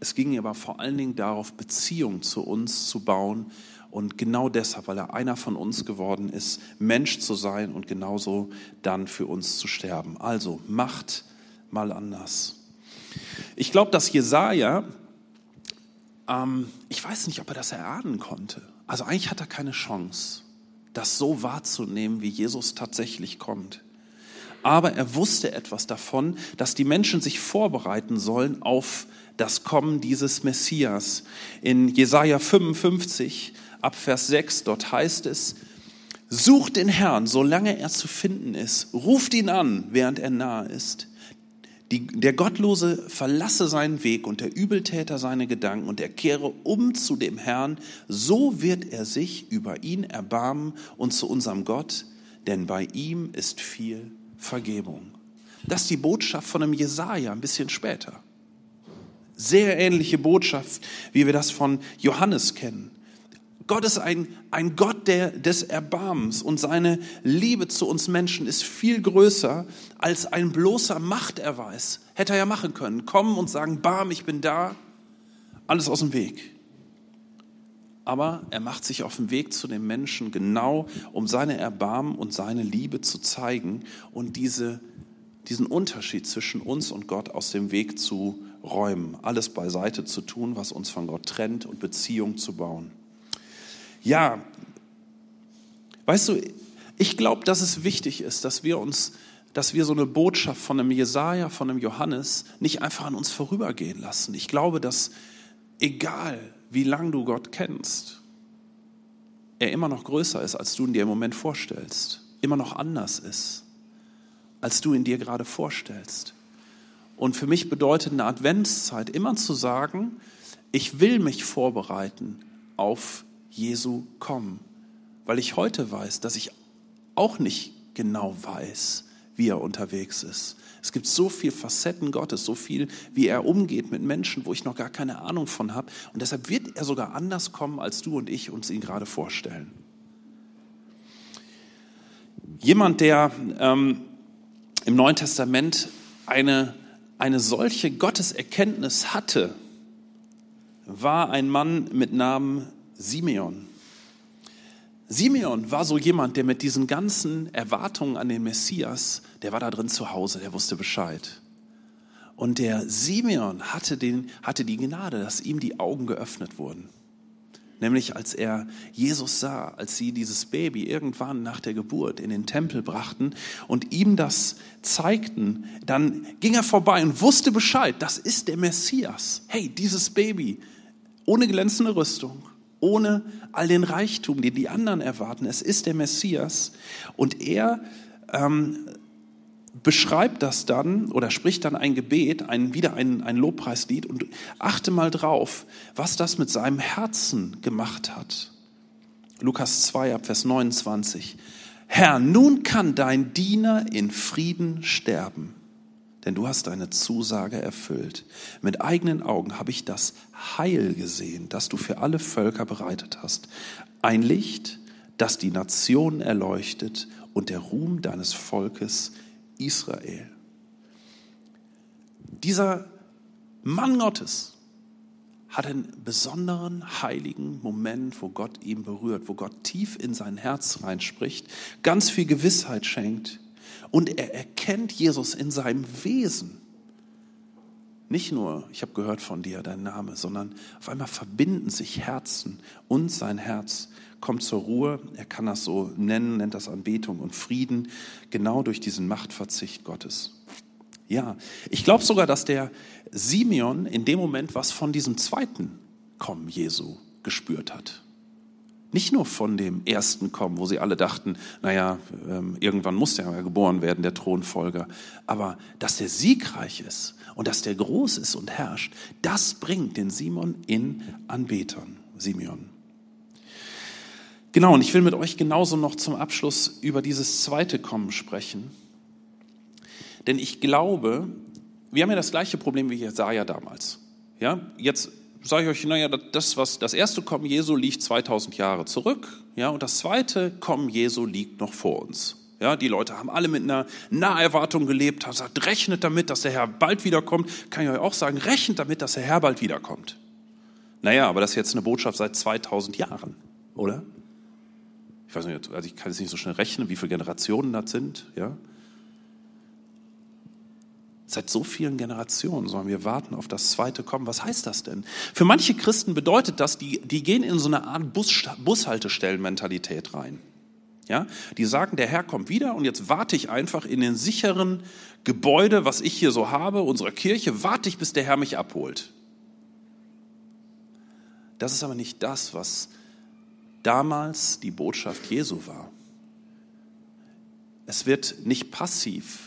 Es 0.01 0.15
ging 0.15 0.39
aber 0.39 0.55
vor 0.55 0.81
allen 0.81 0.97
Dingen 0.97 1.17
darauf, 1.17 1.53
Beziehung 1.53 2.23
zu 2.23 2.43
uns 2.43 2.87
zu 2.87 3.01
bauen. 3.01 3.51
Und 3.91 4.19
genau 4.19 4.49
deshalb, 4.49 4.89
weil 4.89 4.99
er 4.99 5.15
einer 5.15 5.37
von 5.37 5.57
uns 5.57 5.85
geworden 5.85 6.31
ist, 6.31 6.61
Mensch 6.79 7.19
zu 7.19 7.35
sein 7.35 7.73
und 7.73 7.87
genauso 7.87 8.51
dann 8.83 9.07
für 9.07 9.27
uns 9.27 9.59
zu 9.59 9.69
sterben. 9.69 10.19
Also 10.19 10.61
macht 10.67 11.25
mal 11.71 11.93
anders. 11.93 12.57
Ich 13.57 13.73
glaube, 13.73 13.91
dass 13.91 14.13
Jesaja, 14.13 14.85
ähm, 16.29 16.69
ich 16.89 17.03
weiß 17.03 17.27
nicht, 17.27 17.41
ob 17.41 17.49
er 17.49 17.55
das 17.55 17.73
erahnen 17.73 18.19
konnte. 18.19 18.63
Also 18.87 19.05
eigentlich 19.05 19.31
hat 19.31 19.41
er 19.41 19.47
keine 19.47 19.73
Chance, 19.73 20.43
das 20.93 21.19
so 21.19 21.43
wahrzunehmen, 21.43 22.21
wie 22.21 22.29
Jesus 22.29 22.75
tatsächlich 22.75 23.39
kommt. 23.39 23.83
Aber 24.63 24.93
er 24.93 25.15
wusste 25.15 25.53
etwas 25.53 25.87
davon, 25.87 26.39
dass 26.57 26.75
die 26.75 26.85
Menschen 26.85 27.21
sich 27.21 27.39
vorbereiten 27.39 28.19
sollen 28.19 28.63
auf 28.63 29.07
das 29.37 29.65
Kommen 29.65 30.01
dieses 30.01 30.43
Messias. 30.43 31.25
In 31.63 31.89
Jesaja 31.89 32.39
55 32.39 33.53
ab 33.81 33.95
Vers 33.95 34.27
6, 34.27 34.65
dort 34.65 34.91
heißt 34.91 35.27
es, 35.27 35.57
Sucht 36.29 36.75
den 36.75 36.89
Herrn, 36.89 37.29
solange 37.29 37.79
er 37.79 37.89
zu 37.89 38.09
finden 38.09 38.55
ist. 38.57 38.93
Ruft 38.93 39.33
ihn 39.35 39.49
an, 39.49 39.87
während 39.91 40.19
er 40.19 40.31
nahe 40.31 40.67
ist. 40.67 41.07
Die, 41.93 42.07
der 42.07 42.33
Gottlose 42.33 42.97
verlasse 43.09 43.69
seinen 43.69 44.03
Weg 44.03 44.27
und 44.27 44.41
der 44.41 44.55
Übeltäter 44.57 45.19
seine 45.19 45.47
Gedanken 45.47 45.89
und 45.89 46.01
er 46.01 46.09
kehre 46.09 46.53
um 46.65 46.95
zu 46.95 47.15
dem 47.15 47.39
Herrn. 47.39 47.79
So 48.09 48.61
wird 48.61 48.93
er 48.93 49.05
sich 49.05 49.51
über 49.53 49.85
ihn 49.85 50.05
erbarmen 50.05 50.73
und 50.97 51.13
zu 51.13 51.29
unserem 51.29 51.65
Gott, 51.65 52.07
denn 52.47 52.67
bei 52.67 52.89
ihm 52.93 53.31
ist 53.33 53.61
viel 53.61 54.11
Vergebung. 54.37 55.13
Das 55.65 55.83
ist 55.83 55.91
die 55.91 55.97
Botschaft 55.97 56.49
von 56.49 56.63
einem 56.63 56.73
Jesaja 56.73 57.31
ein 57.31 57.41
bisschen 57.41 57.69
später 57.69 58.23
sehr 59.37 59.79
ähnliche 59.79 60.19
Botschaft, 60.19 60.87
wie 61.13 61.27
wir 61.27 61.33
das 61.33 61.51
von 61.51 61.79
Johannes 61.99 62.55
kennen. 62.55 62.91
Gott 63.67 63.85
ist 63.85 63.99
ein, 63.99 64.29
ein 64.53 64.77
Gott 64.77 65.09
der, 65.09 65.31
des 65.31 65.65
Erbarmens 65.65 66.41
und 66.41 66.61
seine 66.61 67.01
Liebe 67.25 67.67
zu 67.67 67.89
uns 67.89 68.07
Menschen 68.07 68.47
ist 68.47 68.63
viel 68.63 69.03
größer 69.03 69.67
als 69.99 70.27
ein 70.27 70.53
bloßer 70.53 71.01
Machterweis. 71.01 72.01
Hätte 72.15 72.35
er 72.35 72.41
ja 72.41 72.47
machen 72.47 72.75
können. 72.75 73.07
Kommen 73.07 73.37
und 73.37 73.51
sagen, 73.51 73.81
Bam, 73.83 74.11
ich 74.13 74.25
bin 74.25 74.41
da, 74.41 74.77
alles 75.67 75.89
aus 75.89 75.99
dem 75.99 76.13
Weg. 76.13 76.53
Aber 78.05 78.47
er 78.51 78.61
macht 78.61 78.85
sich 78.85 79.03
auf 79.03 79.17
den 79.17 79.33
Weg 79.33 79.53
zu 79.53 79.67
den 79.67 79.85
Menschen 79.85 80.31
genau, 80.31 80.87
um 81.13 81.27
seine 81.27 81.57
Erbarmen 81.59 82.15
und 82.15 82.33
seine 82.33 82.63
Liebe 82.63 83.01
zu 83.01 83.19
zeigen 83.19 83.83
und 84.13 84.37
diese, 84.37 84.81
diesen 85.49 85.67
Unterschied 85.67 86.25
zwischen 86.25 86.61
uns 86.61 86.93
und 86.93 87.09
Gott 87.09 87.31
aus 87.31 87.51
dem 87.51 87.73
Weg 87.73 87.99
zu 87.99 88.39
räumen, 88.63 89.17
alles 89.23 89.49
beiseite 89.49 90.05
zu 90.05 90.21
tun, 90.21 90.55
was 90.55 90.71
uns 90.71 90.89
von 90.89 91.09
Gott 91.09 91.27
trennt 91.27 91.67
und 91.67 91.81
Beziehung 91.81 92.37
zu 92.37 92.53
bauen. 92.53 92.93
Ja, 94.07 94.39
weißt 96.05 96.29
du, 96.29 96.41
ich 96.97 97.17
glaube, 97.17 97.45
dass 97.45 97.61
es 97.61 97.83
wichtig 97.83 98.21
ist, 98.21 98.45
dass 98.45 98.63
wir 98.63 98.79
uns, 98.79 99.15
dass 99.53 99.75
wir 99.75 99.85
so 99.85 99.95
eine 99.95 100.07
Botschaft 100.07 100.61
von 100.61 100.79
einem 100.79 100.93
Jesaja, 100.93 101.49
von 101.49 101.69
einem 101.69 101.81
Johannes 101.81 102.45
nicht 102.61 102.83
einfach 102.83 103.07
an 103.07 103.17
uns 103.17 103.33
vorübergehen 103.33 104.01
lassen. 104.01 104.33
Ich 104.35 104.47
glaube, 104.47 104.81
dass 104.81 105.11
egal 105.81 106.39
wie 106.71 106.85
lang 106.85 107.11
du 107.11 107.25
Gott 107.25 107.51
kennst, 107.51 108.23
er 109.59 109.73
immer 109.73 109.89
noch 109.89 110.05
größer 110.05 110.41
ist, 110.41 110.55
als 110.55 110.77
du 110.77 110.87
ihn 110.87 110.93
dir 110.93 111.03
im 111.03 111.09
Moment 111.09 111.35
vorstellst, 111.35 112.21
immer 112.43 112.57
noch 112.57 112.77
anders 112.77 113.19
ist, 113.19 113.65
als 114.61 114.81
du 114.83 114.95
ihn 114.95 115.03
dir 115.03 115.19
gerade 115.19 115.45
vorstellst. 115.45 116.33
Und 117.17 117.35
für 117.35 117.49
mich 117.49 117.69
bedeutet 117.69 118.13
eine 118.13 118.25
Adventszeit 118.25 119.11
immer 119.11 119.35
zu 119.35 119.53
sagen, 119.53 120.21
ich 120.71 121.01
will 121.01 121.19
mich 121.19 121.43
vorbereiten 121.43 122.45
auf 122.77 123.25
Jesu 123.57 124.05
kommen, 124.19 124.61
weil 125.25 125.39
ich 125.39 125.57
heute 125.57 125.91
weiß, 125.91 126.21
dass 126.21 126.37
ich 126.37 126.51
auch 127.15 127.39
nicht 127.39 127.73
genau 127.95 128.37
weiß, 128.41 129.05
wie 129.35 129.49
er 129.49 129.61
unterwegs 129.61 130.23
ist. 130.23 130.57
Es 130.83 130.93
gibt 130.93 131.07
so 131.07 131.29
viele 131.29 131.53
Facetten 131.53 132.13
Gottes, 132.13 132.45
so 132.45 132.55
viel, 132.55 132.89
wie 133.13 133.27
er 133.27 133.45
umgeht 133.45 133.91
mit 133.91 134.03
Menschen, 134.03 134.47
wo 134.47 134.53
ich 134.53 134.65
noch 134.65 134.77
gar 134.77 134.91
keine 134.91 135.21
Ahnung 135.23 135.47
von 135.47 135.75
habe. 135.75 135.89
Und 136.13 136.23
deshalb 136.23 136.49
wird 136.49 136.77
er 136.77 136.85
sogar 136.85 137.15
anders 137.15 137.53
kommen, 137.53 137.81
als 137.81 138.03
du 138.03 138.17
und 138.19 138.31
ich 138.31 138.51
uns 138.51 138.71
ihn 138.71 138.81
gerade 138.81 139.07
vorstellen. 139.07 139.73
Jemand, 142.61 143.01
der 143.01 143.33
ähm, 143.59 144.03
im 144.85 144.95
Neuen 144.95 145.17
Testament 145.17 145.89
eine, 146.27 146.75
eine 147.19 147.41
solche 147.41 147.91
Gotteserkenntnis 147.91 149.13
hatte, 149.13 149.55
war 150.87 151.31
ein 151.31 151.51
Mann 151.51 151.89
mit 151.93 152.13
Namen 152.13 152.69
Simeon. 152.99 153.67
Simeon 155.09 155.71
war 155.71 155.85
so 155.85 155.99
jemand, 155.99 156.37
der 156.37 156.45
mit 156.45 156.63
diesen 156.63 156.87
ganzen 156.87 157.53
Erwartungen 157.55 158.17
an 158.17 158.29
den 158.29 158.43
Messias, 158.43 159.23
der 159.43 159.53
war 159.53 159.61
da 159.61 159.71
drin 159.71 159.89
zu 159.89 160.11
Hause, 160.11 160.41
der 160.41 160.53
wusste 160.53 160.75
Bescheid. 160.77 161.41
Und 162.35 162.59
der 162.59 162.89
Simeon 162.89 163.63
hatte, 163.63 163.97
den, 163.97 164.31
hatte 164.43 164.65
die 164.65 164.77
Gnade, 164.77 165.21
dass 165.21 165.41
ihm 165.41 165.61
die 165.61 165.79
Augen 165.79 166.07
geöffnet 166.07 166.59
wurden. 166.59 166.89
Nämlich 167.81 168.17
als 168.17 168.35
er 168.35 168.67
Jesus 168.93 169.41
sah, 169.41 169.69
als 169.69 169.97
sie 169.97 170.13
dieses 170.13 170.47
Baby 170.47 170.85
irgendwann 170.85 171.43
nach 171.43 171.61
der 171.61 171.75
Geburt 171.75 172.21
in 172.21 172.31
den 172.31 172.47
Tempel 172.47 172.83
brachten 172.83 173.35
und 173.69 173.93
ihm 173.93 174.17
das 174.17 174.57
zeigten, 174.81 175.65
dann 175.85 176.27
ging 176.41 176.55
er 176.55 176.63
vorbei 176.63 177.03
und 177.03 177.21
wusste 177.21 177.53
Bescheid, 177.53 177.95
das 177.99 178.17
ist 178.17 178.49
der 178.49 178.57
Messias. 178.57 179.43
Hey, 179.49 179.69
dieses 179.69 180.09
Baby, 180.09 180.59
ohne 181.27 181.47
glänzende 181.47 181.95
Rüstung, 181.95 182.43
ohne 182.81 183.23
all 183.53 183.69
den 183.69 183.85
Reichtum, 183.85 184.43
den 184.43 184.55
die 184.55 184.69
anderen 184.69 185.01
erwarten. 185.01 185.47
Es 185.47 185.63
ist 185.63 185.87
der 185.87 185.95
Messias. 185.95 186.73
Und 187.17 187.41
er 187.41 187.81
ähm, 188.33 188.89
beschreibt 189.83 190.43
das 190.43 190.67
dann 190.67 191.11
oder 191.13 191.31
spricht 191.31 191.65
dann 191.65 191.77
ein 191.77 191.95
Gebet, 191.95 192.49
ein, 192.49 192.75
wieder 192.75 192.95
ein, 192.95 193.23
ein 193.23 193.37
Lobpreislied 193.37 194.07
und 194.07 194.27
achte 194.59 194.91
mal 194.91 195.11
drauf, 195.11 195.67
was 195.95 196.17
das 196.17 196.39
mit 196.39 196.51
seinem 196.51 196.79
Herzen 196.79 197.59
gemacht 197.63 198.17
hat. 198.17 198.53
Lukas 199.41 199.83
2 199.83 200.15
ab 200.15 200.27
Vers 200.27 200.45
29. 200.45 201.37
Herr, 201.89 202.19
nun 202.19 202.63
kann 202.63 202.95
dein 202.95 203.33
Diener 203.33 203.87
in 203.93 204.11
Frieden 204.11 204.83
sterben 204.83 205.56
denn 206.27 206.35
du 206.35 206.49
hast 206.49 206.67
deine 206.67 206.91
Zusage 206.91 207.63
erfüllt. 207.63 208.27
Mit 208.61 208.83
eigenen 208.83 209.23
Augen 209.23 209.59
habe 209.59 209.71
ich 209.71 209.85
das 209.85 210.15
Heil 210.35 210.93
gesehen, 210.95 211.49
das 211.49 211.69
du 211.69 211.77
für 211.77 211.99
alle 211.99 212.19
Völker 212.19 212.67
bereitet 212.67 213.23
hast. 213.23 213.49
Ein 214.03 214.23
Licht, 214.23 214.81
das 215.19 215.39
die 215.39 215.53
Nationen 215.53 216.21
erleuchtet 216.21 217.07
und 217.33 217.49
der 217.49 217.61
Ruhm 217.61 218.03
deines 218.03 218.33
Volkes 218.33 219.13
Israel. 219.57 220.29
Dieser 222.43 222.87
Mann 223.63 223.99
Gottes 223.99 224.55
hat 225.49 225.67
einen 225.67 225.89
besonderen 226.05 227.03
heiligen 227.03 227.63
Moment, 227.63 228.21
wo 228.21 228.29
Gott 228.29 228.63
ihn 228.65 228.83
berührt, 228.83 229.29
wo 229.29 229.35
Gott 229.35 229.63
tief 229.63 229.97
in 229.97 230.13
sein 230.13 230.37
Herz 230.37 230.83
reinspricht, 230.83 231.47
ganz 231.83 232.11
viel 232.11 232.27
Gewissheit 232.27 232.85
schenkt 232.85 233.39
und 233.91 234.19
er 234.19 234.35
erkennt 234.35 234.93
Jesus 234.93 235.35
in 235.35 235.51
seinem 235.51 235.85
Wesen. 236.05 236.61
Nicht 238.09 238.31
nur, 238.31 238.69
ich 238.73 238.83
habe 238.83 238.93
gehört 238.93 239.21
von 239.21 239.43
dir, 239.43 239.63
dein 239.63 239.83
Name, 239.83 240.15
sondern 240.17 240.55
auf 240.79 240.89
einmal 240.89 241.09
verbinden 241.09 241.71
sich 241.71 242.01
Herzen 242.01 242.61
und 242.87 243.11
sein 243.11 243.39
Herz 243.39 243.89
kommt 244.21 244.45
zur 244.45 244.63
Ruhe. 244.63 245.01
Er 245.17 245.25
kann 245.25 245.47
das 245.47 245.65
so 245.65 245.91
nennen, 245.97 246.37
nennt 246.37 246.55
das 246.55 246.69
Anbetung 246.69 247.19
und 247.19 247.35
Frieden, 247.35 247.89
genau 248.31 248.63
durch 248.63 248.79
diesen 248.79 249.09
Machtverzicht 249.09 249.83
Gottes. 249.83 250.33
Ja, 251.09 251.37
ich 251.71 251.85
glaube 251.85 252.05
sogar, 252.05 252.27
dass 252.27 252.45
der 252.45 252.71
Simeon 253.11 253.87
in 253.87 254.05
dem 254.05 254.19
Moment 254.19 254.55
was 254.55 254.71
von 254.71 254.93
diesem 254.93 255.19
zweiten 255.19 255.79
Kommen 256.19 256.49
Jesu 256.49 256.97
gespürt 257.23 257.75
hat. 257.75 258.03
Nicht 258.97 259.13
nur 259.13 259.27
von 259.27 259.59
dem 259.59 259.83
ersten 259.85 260.33
Kommen, 260.33 260.57
wo 260.57 260.65
sie 260.65 260.79
alle 260.79 260.97
dachten, 260.97 261.37
naja, 261.61 261.99
ähm, 262.31 262.57
irgendwann 262.61 262.95
muss 262.95 263.15
der 263.15 263.31
ja 263.31 263.43
geboren 263.43 263.83
werden, 263.83 264.01
der 264.01 264.15
Thronfolger. 264.15 264.89
Aber 265.27 265.59
dass 265.79 265.99
der 265.99 266.09
siegreich 266.09 266.81
ist 266.81 267.15
und 267.35 267.47
dass 267.47 267.61
der 267.61 267.75
groß 267.75 268.17
ist 268.17 268.35
und 268.37 268.51
herrscht, 268.51 268.95
das 269.21 269.53
bringt 269.53 269.99
den 269.99 270.09
Simon 270.09 270.55
in 270.67 271.03
Anbetern. 271.29 271.99
Simeon. 272.17 272.71
Genau, 274.53 274.73
und 274.73 274.81
ich 274.81 274.95
will 274.95 275.03
mit 275.03 275.13
euch 275.13 275.37
genauso 275.37 275.77
noch 275.77 275.97
zum 275.97 276.15
Abschluss 276.15 276.79
über 276.81 277.03
dieses 277.03 277.43
zweite 277.43 277.79
Kommen 277.79 278.13
sprechen. 278.13 278.71
Denn 280.27 280.39
ich 280.39 280.63
glaube, 280.63 281.29
wir 281.93 282.03
haben 282.03 282.09
ja 282.09 282.17
das 282.17 282.31
gleiche 282.31 282.57
Problem 282.57 282.89
wie 282.89 282.95
Jesaja 282.95 283.45
damals. 283.45 283.99
Ja, 284.41 284.59
jetzt 284.79 285.11
sage 285.49 285.65
ich 285.65 285.69
euch, 285.71 285.85
naja, 285.87 286.09
das, 286.09 286.57
was, 286.57 286.79
das 286.79 286.95
erste 286.95 287.23
Kommen 287.23 287.47
Jesu 287.47 287.77
liegt 287.77 288.03
2000 288.03 288.57
Jahre 288.57 288.85
zurück, 288.85 289.29
ja, 289.55 289.69
und 289.69 289.83
das 289.83 289.99
zweite 289.99 290.51
Kommen 290.51 290.89
Jesu 290.89 291.27
liegt 291.27 291.61
noch 291.61 291.73
vor 291.73 292.03
uns. 292.03 292.37
Ja, 292.61 292.77
die 292.77 292.89
Leute 292.89 293.19
haben 293.19 293.29
alle 293.29 293.49
mit 293.49 293.63
einer 293.63 293.87
Naherwartung 294.11 294.87
gelebt, 294.87 295.27
haben 295.27 295.33
gesagt, 295.33 295.67
rechnet 295.67 296.05
damit, 296.05 296.31
dass 296.31 296.41
der 296.41 296.53
Herr 296.53 296.67
bald 296.67 297.05
wiederkommt. 297.05 297.51
Kann 297.71 297.85
ich 297.85 297.91
euch 297.91 297.99
auch 297.99 298.15
sagen, 298.15 298.39
rechnet 298.39 298.79
damit, 298.79 299.03
dass 299.03 299.13
der 299.13 299.25
Herr 299.25 299.41
bald 299.41 299.61
wiederkommt. 299.61 300.17
Naja, 301.03 301.29
aber 301.29 301.43
das 301.43 301.51
ist 301.51 301.57
jetzt 301.57 301.75
eine 301.75 301.83
Botschaft 301.83 302.17
seit 302.17 302.35
2000 302.35 302.97
Jahren, 302.97 303.37
oder? 303.75 304.03
Ich 305.29 305.35
weiß 305.35 305.45
nicht, 305.47 305.71
also 305.71 305.87
ich 305.87 305.97
kann 305.97 306.11
jetzt 306.11 306.21
nicht 306.21 306.31
so 306.31 306.39
schnell 306.39 306.55
rechnen, 306.55 306.89
wie 306.89 306.97
viele 306.97 307.11
Generationen 307.11 307.73
das 307.75 307.91
sind, 307.91 308.25
ja. 308.37 308.57
Seit 311.29 311.51
so 311.51 311.65
vielen 311.65 311.97
Generationen 311.97 312.69
sollen 312.69 312.87
wir 312.87 313.05
warten 313.05 313.35
auf 313.35 313.49
das 313.49 313.73
zweite 313.73 314.05
Kommen. 314.05 314.29
Was 314.29 314.45
heißt 314.45 314.67
das 314.67 314.85
denn? 314.85 315.05
Für 315.35 315.45
manche 315.45 315.75
Christen 315.75 316.15
bedeutet 316.15 316.61
das, 316.61 316.79
die, 316.79 317.01
die 317.01 317.23
gehen 317.25 317.43
in 317.43 317.59
so 317.59 317.67
eine 317.67 317.85
Art 317.85 318.13
Bus, 318.13 318.45
Bushaltestellenmentalität 318.59 320.15
rein. 320.15 320.39
Ja, 321.09 321.27
die 321.57 321.65
sagen, 321.65 321.97
der 321.97 322.07
Herr 322.07 322.25
kommt 322.25 322.49
wieder 322.49 322.75
und 322.75 322.85
jetzt 322.85 323.09
warte 323.09 323.37
ich 323.37 323.49
einfach 323.49 323.85
in 323.85 324.01
den 324.01 324.17
sicheren 324.17 324.83
Gebäude, 325.23 325.85
was 325.85 326.01
ich 326.01 326.15
hier 326.15 326.33
so 326.33 326.51
habe, 326.51 326.83
unserer 326.83 327.13
Kirche, 327.13 327.63
warte 327.63 327.89
ich, 327.89 327.99
bis 327.99 328.13
der 328.13 328.25
Herr 328.25 328.37
mich 328.37 328.59
abholt. 328.59 329.13
Das 331.59 331.73
ist 331.73 331.83
aber 331.83 331.95
nicht 331.95 332.23
das, 332.23 332.55
was 332.55 332.89
damals 333.83 334.61
die 334.61 334.73
Botschaft 334.73 335.27
Jesu 335.31 335.61
war. 335.67 335.91
Es 337.87 338.05
wird 338.05 338.45
nicht 338.45 338.73
passiv 338.73 339.46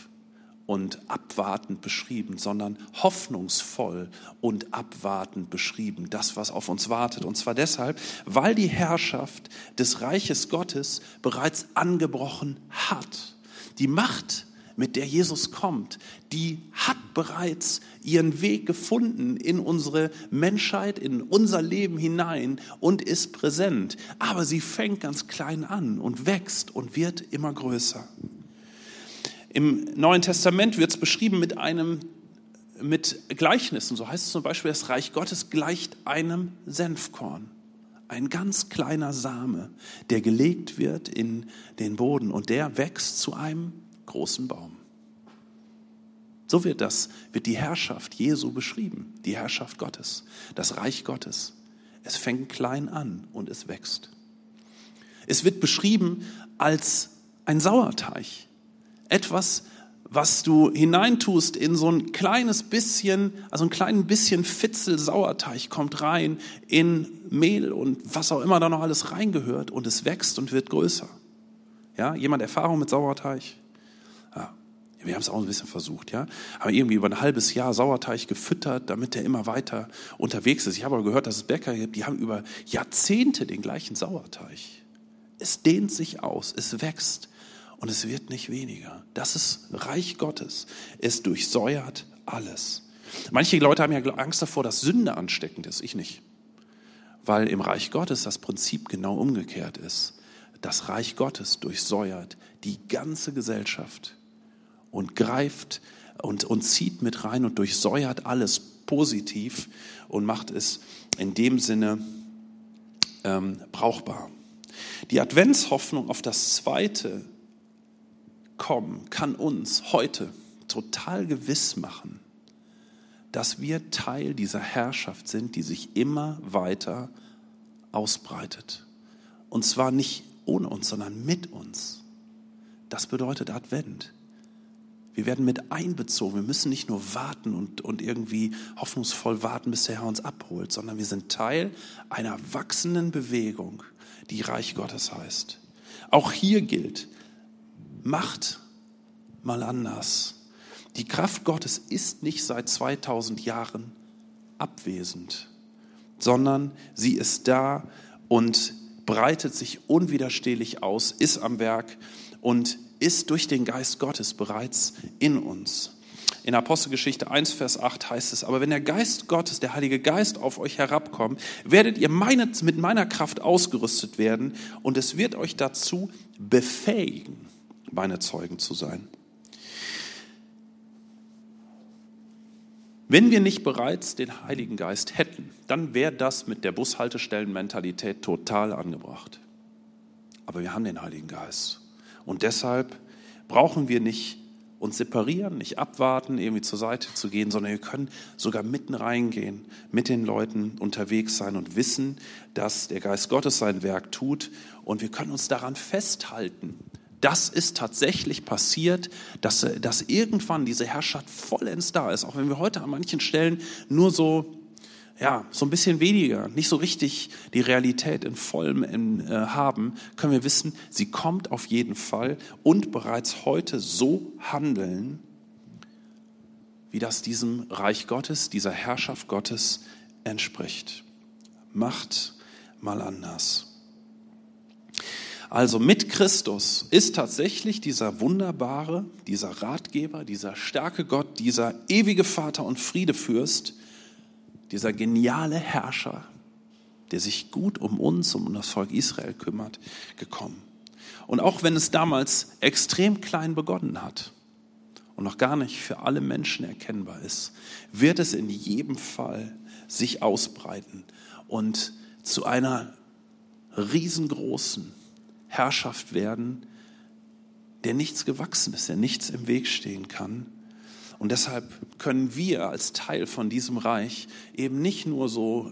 und 0.70 1.00
abwartend 1.10 1.80
beschrieben, 1.80 2.38
sondern 2.38 2.78
hoffnungsvoll 3.02 4.08
und 4.40 4.72
abwartend 4.72 5.50
beschrieben, 5.50 6.08
das, 6.10 6.36
was 6.36 6.52
auf 6.52 6.68
uns 6.68 6.88
wartet. 6.88 7.24
Und 7.24 7.36
zwar 7.36 7.56
deshalb, 7.56 8.00
weil 8.24 8.54
die 8.54 8.68
Herrschaft 8.68 9.48
des 9.80 10.00
Reiches 10.00 10.48
Gottes 10.48 11.00
bereits 11.22 11.66
angebrochen 11.74 12.60
hat. 12.68 13.34
Die 13.80 13.88
Macht, 13.88 14.46
mit 14.76 14.94
der 14.94 15.06
Jesus 15.06 15.50
kommt, 15.50 15.98
die 16.30 16.62
hat 16.70 17.14
bereits 17.14 17.80
ihren 18.04 18.40
Weg 18.40 18.64
gefunden 18.64 19.38
in 19.38 19.58
unsere 19.58 20.12
Menschheit, 20.30 21.00
in 21.00 21.20
unser 21.20 21.62
Leben 21.62 21.98
hinein 21.98 22.60
und 22.78 23.02
ist 23.02 23.32
präsent. 23.32 23.96
Aber 24.20 24.44
sie 24.44 24.60
fängt 24.60 25.00
ganz 25.00 25.26
klein 25.26 25.64
an 25.64 25.98
und 25.98 26.26
wächst 26.26 26.72
und 26.76 26.94
wird 26.94 27.22
immer 27.32 27.52
größer. 27.52 28.08
Im 29.52 29.84
Neuen 29.96 30.22
Testament 30.22 30.78
wird 30.78 30.90
es 30.90 30.96
beschrieben 30.96 31.38
mit 31.38 31.58
einem 31.58 32.00
mit 32.82 33.36
Gleichnissen. 33.36 33.96
So 33.96 34.08
heißt 34.08 34.26
es 34.26 34.32
zum 34.32 34.42
Beispiel, 34.42 34.70
das 34.70 34.88
Reich 34.88 35.12
Gottes 35.12 35.50
gleicht 35.50 35.96
einem 36.06 36.52
Senfkorn. 36.66 37.50
Ein 38.08 38.28
ganz 38.28 38.68
kleiner 38.68 39.12
Same, 39.12 39.70
der 40.08 40.20
gelegt 40.20 40.78
wird 40.78 41.08
in 41.08 41.46
den 41.78 41.96
Boden 41.96 42.30
und 42.30 42.48
der 42.48 42.76
wächst 42.78 43.20
zu 43.20 43.34
einem 43.34 43.72
großen 44.06 44.48
Baum. 44.48 44.76
So 46.48 46.64
wird 46.64 46.80
das, 46.80 47.10
wird 47.32 47.46
die 47.46 47.56
Herrschaft 47.56 48.14
Jesu 48.14 48.50
beschrieben, 48.52 49.14
die 49.24 49.36
Herrschaft 49.36 49.78
Gottes, 49.78 50.24
das 50.56 50.76
Reich 50.76 51.04
Gottes. 51.04 51.54
Es 52.02 52.16
fängt 52.16 52.48
klein 52.48 52.88
an 52.88 53.28
und 53.32 53.48
es 53.48 53.68
wächst. 53.68 54.10
Es 55.28 55.44
wird 55.44 55.60
beschrieben 55.60 56.24
als 56.58 57.10
ein 57.44 57.60
Sauerteig. 57.60 58.26
Etwas, 59.10 59.64
was 60.04 60.42
du 60.42 60.70
hineintust 60.72 61.56
in 61.56 61.76
so 61.76 61.90
ein 61.90 62.12
kleines 62.12 62.64
bisschen, 62.64 63.32
also 63.50 63.64
ein 63.64 63.70
kleines 63.70 64.06
bisschen 64.06 64.44
Fitzel 64.44 64.98
Sauerteig 64.98 65.68
kommt 65.68 66.00
rein 66.00 66.38
in 66.66 67.06
Mehl 67.28 67.72
und 67.72 67.98
was 68.04 68.32
auch 68.32 68.40
immer 68.40 68.58
da 68.58 68.68
noch 68.68 68.80
alles 68.80 69.12
reingehört 69.12 69.70
und 69.70 69.86
es 69.86 70.04
wächst 70.04 70.38
und 70.38 70.50
wird 70.52 70.70
größer. 70.70 71.08
Ja, 71.96 72.14
jemand 72.14 72.42
Erfahrung 72.42 72.78
mit 72.78 72.88
Sauerteig? 72.90 73.42
Ja, 74.34 74.52
wir 75.04 75.14
haben 75.14 75.20
es 75.20 75.28
auch 75.28 75.38
ein 75.38 75.46
bisschen 75.46 75.68
versucht, 75.68 76.10
ja. 76.10 76.26
Aber 76.58 76.70
irgendwie 76.70 76.94
über 76.94 77.08
ein 77.08 77.20
halbes 77.20 77.54
Jahr 77.54 77.72
Sauerteig 77.72 78.26
gefüttert, 78.26 78.90
damit 78.90 79.14
der 79.14 79.24
immer 79.24 79.46
weiter 79.46 79.88
unterwegs 80.18 80.66
ist. 80.66 80.76
Ich 80.76 80.84
habe 80.84 80.96
aber 80.96 81.04
gehört, 81.04 81.26
dass 81.26 81.36
es 81.36 81.42
Bäcker 81.44 81.74
gibt, 81.74 81.94
die 81.94 82.04
haben 82.04 82.18
über 82.18 82.42
Jahrzehnte 82.66 83.46
den 83.46 83.62
gleichen 83.62 83.94
Sauerteig. 83.94 84.58
Es 85.38 85.62
dehnt 85.62 85.92
sich 85.92 86.22
aus, 86.22 86.52
es 86.56 86.82
wächst 86.82 87.28
und 87.80 87.88
es 87.88 88.06
wird 88.06 88.30
nicht 88.30 88.50
weniger. 88.50 89.04
Das 89.14 89.36
ist 89.36 89.68
Reich 89.72 90.18
Gottes. 90.18 90.66
Es 90.98 91.22
durchsäuert 91.22 92.06
alles. 92.26 92.82
Manche 93.30 93.58
Leute 93.58 93.82
haben 93.82 93.92
ja 93.92 94.00
Angst 94.14 94.42
davor, 94.42 94.62
dass 94.62 94.80
Sünde 94.82 95.16
ansteckend 95.16 95.66
ist. 95.66 95.80
Ich 95.80 95.94
nicht. 95.94 96.22
Weil 97.24 97.48
im 97.48 97.60
Reich 97.60 97.90
Gottes 97.90 98.22
das 98.22 98.38
Prinzip 98.38 98.88
genau 98.88 99.16
umgekehrt 99.16 99.78
ist. 99.78 100.14
Das 100.60 100.88
Reich 100.88 101.16
Gottes 101.16 101.58
durchsäuert 101.60 102.36
die 102.64 102.86
ganze 102.86 103.32
Gesellschaft 103.32 104.14
und 104.90 105.16
greift 105.16 105.80
und, 106.22 106.44
und 106.44 106.62
zieht 106.62 107.00
mit 107.00 107.24
rein 107.24 107.46
und 107.46 107.58
durchsäuert 107.58 108.26
alles 108.26 108.60
positiv 108.60 109.70
und 110.08 110.26
macht 110.26 110.50
es 110.50 110.80
in 111.16 111.32
dem 111.32 111.58
Sinne 111.58 111.98
ähm, 113.24 113.60
brauchbar. 113.72 114.30
Die 115.10 115.20
Adventshoffnung 115.20 116.10
auf 116.10 116.20
das 116.20 116.54
zweite 116.56 117.24
Kommen 118.60 119.08
kann 119.08 119.36
uns 119.36 119.94
heute 119.94 120.28
total 120.68 121.26
gewiss 121.26 121.78
machen, 121.78 122.20
dass 123.32 123.62
wir 123.62 123.90
Teil 123.90 124.34
dieser 124.34 124.60
Herrschaft 124.60 125.28
sind, 125.28 125.56
die 125.56 125.62
sich 125.62 125.96
immer 125.96 126.36
weiter 126.42 127.08
ausbreitet. 127.90 128.84
Und 129.48 129.64
zwar 129.64 129.90
nicht 129.90 130.24
ohne 130.44 130.68
uns, 130.68 130.90
sondern 130.90 131.24
mit 131.24 131.50
uns. 131.50 132.02
Das 132.90 133.06
bedeutet 133.06 133.48
Advent. 133.48 134.12
Wir 135.14 135.24
werden 135.24 135.46
mit 135.46 135.72
einbezogen. 135.72 136.34
Wir 136.34 136.42
müssen 136.42 136.68
nicht 136.68 136.90
nur 136.90 137.14
warten 137.14 137.54
und, 137.54 137.80
und 137.80 138.02
irgendwie 138.02 138.52
hoffnungsvoll 138.76 139.42
warten, 139.42 139.70
bis 139.70 139.84
der 139.84 140.00
Herr 140.00 140.06
uns 140.06 140.22
abholt, 140.22 140.70
sondern 140.70 140.98
wir 140.98 141.06
sind 141.06 141.30
Teil 141.30 141.70
einer 142.10 142.36
wachsenden 142.52 143.10
Bewegung, 143.10 143.82
die 144.28 144.42
Reich 144.42 144.74
Gottes 144.74 145.14
heißt. 145.14 145.58
Auch 146.10 146.30
hier 146.30 146.60
gilt, 146.60 147.08
macht 148.02 148.60
mal 149.42 149.62
anders. 149.62 150.34
Die 150.96 151.04
Kraft 151.04 151.44
Gottes 151.44 151.78
ist 151.78 152.22
nicht 152.22 152.44
seit 152.44 152.68
2000 152.68 153.44
Jahren 153.44 153.92
abwesend, 154.58 155.48
sondern 156.18 156.72
sie 156.94 157.14
ist 157.14 157.48
da 157.48 157.88
und 158.28 158.74
breitet 159.06 159.54
sich 159.54 159.88
unwiderstehlich 159.88 160.82
aus, 160.82 161.12
ist 161.12 161.38
am 161.38 161.58
Werk 161.58 161.96
und 162.40 162.78
ist 162.98 163.30
durch 163.30 163.48
den 163.48 163.64
Geist 163.64 163.98
Gottes 163.98 164.34
bereits 164.34 164.94
in 165.18 165.38
uns. 165.38 165.96
In 166.42 166.54
Apostelgeschichte 166.54 167.30
1, 167.30 167.52
Vers 167.52 167.78
8 167.78 168.10
heißt 168.10 168.32
es, 168.32 168.44
aber 168.44 168.60
wenn 168.60 168.70
der 168.70 168.80
Geist 168.80 169.28
Gottes, 169.28 169.60
der 169.60 169.74
Heilige 169.74 170.00
Geist 170.00 170.38
auf 170.38 170.58
euch 170.58 170.78
herabkommt, 170.78 171.40
werdet 171.64 171.98
ihr 171.98 172.08
meine, 172.08 172.50
mit 172.62 172.78
meiner 172.78 173.04
Kraft 173.04 173.40
ausgerüstet 173.40 174.18
werden 174.18 174.54
und 174.82 174.96
es 174.96 175.16
wird 175.16 175.34
euch 175.34 175.56
dazu 175.56 176.10
befähigen, 176.38 177.46
meine 177.92 178.18
Zeugen 178.18 178.58
zu 178.58 178.74
sein. 178.74 179.08
Wenn 183.08 183.32
wir 183.32 183.40
nicht 183.40 183.64
bereits 183.64 184.14
den 184.14 184.44
Heiligen 184.44 184.76
Geist 184.76 185.18
hätten, 185.18 185.50
dann 185.66 185.94
wäre 185.94 186.12
das 186.12 186.46
mit 186.46 186.62
der 186.62 186.70
Bushaltestellenmentalität 186.70 188.22
total 188.22 188.72
angebracht. 188.72 189.40
Aber 190.46 190.60
wir 190.60 190.72
haben 190.74 190.84
den 190.84 191.02
Heiligen 191.02 191.26
Geist. 191.26 191.80
Und 192.24 192.42
deshalb 192.42 192.96
brauchen 193.48 193.88
wir 193.88 194.00
nicht 194.00 194.38
uns 194.78 194.96
separieren, 194.96 195.58
nicht 195.58 195.78
abwarten, 195.78 196.38
irgendwie 196.38 196.62
zur 196.62 196.78
Seite 196.78 197.12
zu 197.12 197.28
gehen, 197.28 197.50
sondern 197.50 197.72
wir 197.72 197.80
können 197.80 198.08
sogar 198.36 198.62
mitten 198.62 198.94
reingehen, 198.94 199.64
mit 199.92 200.08
den 200.08 200.24
Leuten 200.24 200.76
unterwegs 200.78 201.36
sein 201.36 201.56
und 201.56 201.76
wissen, 201.76 202.16
dass 202.54 202.88
der 202.88 203.00
Geist 203.00 203.28
Gottes 203.28 203.58
sein 203.58 203.82
Werk 203.82 204.10
tut 204.10 204.50
und 204.84 205.02
wir 205.02 205.10
können 205.10 205.32
uns 205.32 205.48
daran 205.48 205.76
festhalten. 205.76 206.78
Das 207.20 207.48
ist 207.48 207.76
tatsächlich 207.76 208.44
passiert, 208.44 209.10
dass, 209.40 209.66
dass 209.80 210.02
irgendwann 210.02 210.64
diese 210.64 210.86
Herrschaft 210.86 211.28
vollends 211.28 211.92
da 211.92 212.10
ist, 212.10 212.24
auch 212.24 212.36
wenn 212.36 212.48
wir 212.48 212.58
heute 212.58 212.82
an 212.82 212.90
manchen 212.90 213.20
Stellen 213.20 213.60
nur 213.88 214.10
so 214.10 214.56
ja, 215.20 215.44
so 215.50 215.66
ein 215.66 215.70
bisschen 215.70 216.00
weniger, 216.00 216.48
nicht 216.48 216.68
so 216.68 216.76
richtig 216.76 217.28
die 217.52 217.60
Realität 217.60 218.24
in 218.24 218.34
vollem 218.34 218.82
in, 218.82 219.20
äh, 219.28 219.34
haben, 219.48 219.92
können 220.16 220.32
wir 220.32 220.44
wissen, 220.44 220.74
sie 220.88 221.10
kommt 221.10 221.52
auf 221.52 221.66
jeden 221.66 221.94
Fall 221.94 222.38
und 222.62 222.90
bereits 222.90 223.44
heute 223.44 223.80
so 223.80 224.32
handeln, 224.38 225.20
wie 226.90 226.98
das 226.98 227.20
diesem 227.20 227.66
Reich 227.70 228.06
Gottes, 228.06 228.48
dieser 228.48 228.72
Herrschaft 228.72 229.28
Gottes 229.28 229.84
entspricht. 230.24 231.04
Macht 231.74 232.34
mal 232.80 233.02
anders. 233.02 233.69
Also 235.50 235.80
mit 235.80 236.08
Christus 236.08 236.86
ist 236.90 237.16
tatsächlich 237.16 237.80
dieser 237.80 238.20
wunderbare, 238.20 239.04
dieser 239.26 239.50
Ratgeber, 239.62 240.24
dieser 240.24 240.54
starke 240.54 241.04
Gott, 241.04 241.40
dieser 241.40 241.74
ewige 241.88 242.22
Vater 242.22 242.64
und 242.64 242.78
Friedefürst, 242.78 243.74
dieser 244.70 244.92
geniale 244.92 245.56
Herrscher, 245.56 246.24
der 247.10 247.18
sich 247.18 247.50
gut 247.50 247.78
um 247.78 247.98
uns, 247.98 248.32
um 248.36 248.54
das 248.54 248.68
Volk 248.68 248.92
Israel 248.92 249.34
kümmert, 249.34 249.80
gekommen. 250.16 250.62
Und 251.26 251.40
auch 251.40 251.64
wenn 251.64 251.74
es 251.74 251.90
damals 251.90 252.52
extrem 252.60 253.20
klein 253.20 253.56
begonnen 253.56 254.02
hat 254.02 254.30
und 255.16 255.24
noch 255.24 255.36
gar 255.36 255.56
nicht 255.56 255.80
für 255.80 255.98
alle 255.98 256.20
Menschen 256.20 256.64
erkennbar 256.64 257.22
ist, 257.22 257.50
wird 257.90 258.20
es 258.20 258.34
in 258.34 258.50
jedem 258.50 258.94
Fall 258.94 259.52
sich 259.88 260.22
ausbreiten 260.22 261.02
und 261.48 261.92
zu 262.22 262.44
einer 262.44 262.94
riesengroßen 263.76 264.99
Herrschaft 265.50 266.14
werden, 266.14 266.64
der 267.84 267.92
nichts 267.92 268.24
gewachsen 268.24 268.72
ist, 268.72 268.88
der 268.88 268.96
nichts 268.96 269.28
im 269.28 269.46
Weg 269.46 269.66
stehen 269.66 270.08
kann 270.08 270.46
und 271.20 271.30
deshalb 271.32 271.68
können 271.98 272.34
wir 272.34 272.70
als 272.70 272.94
Teil 272.94 273.26
von 273.26 273.50
diesem 273.50 273.76
Reich 273.76 274.26
eben 274.56 274.80
nicht 274.80 275.06
nur 275.06 275.28
so 275.28 275.70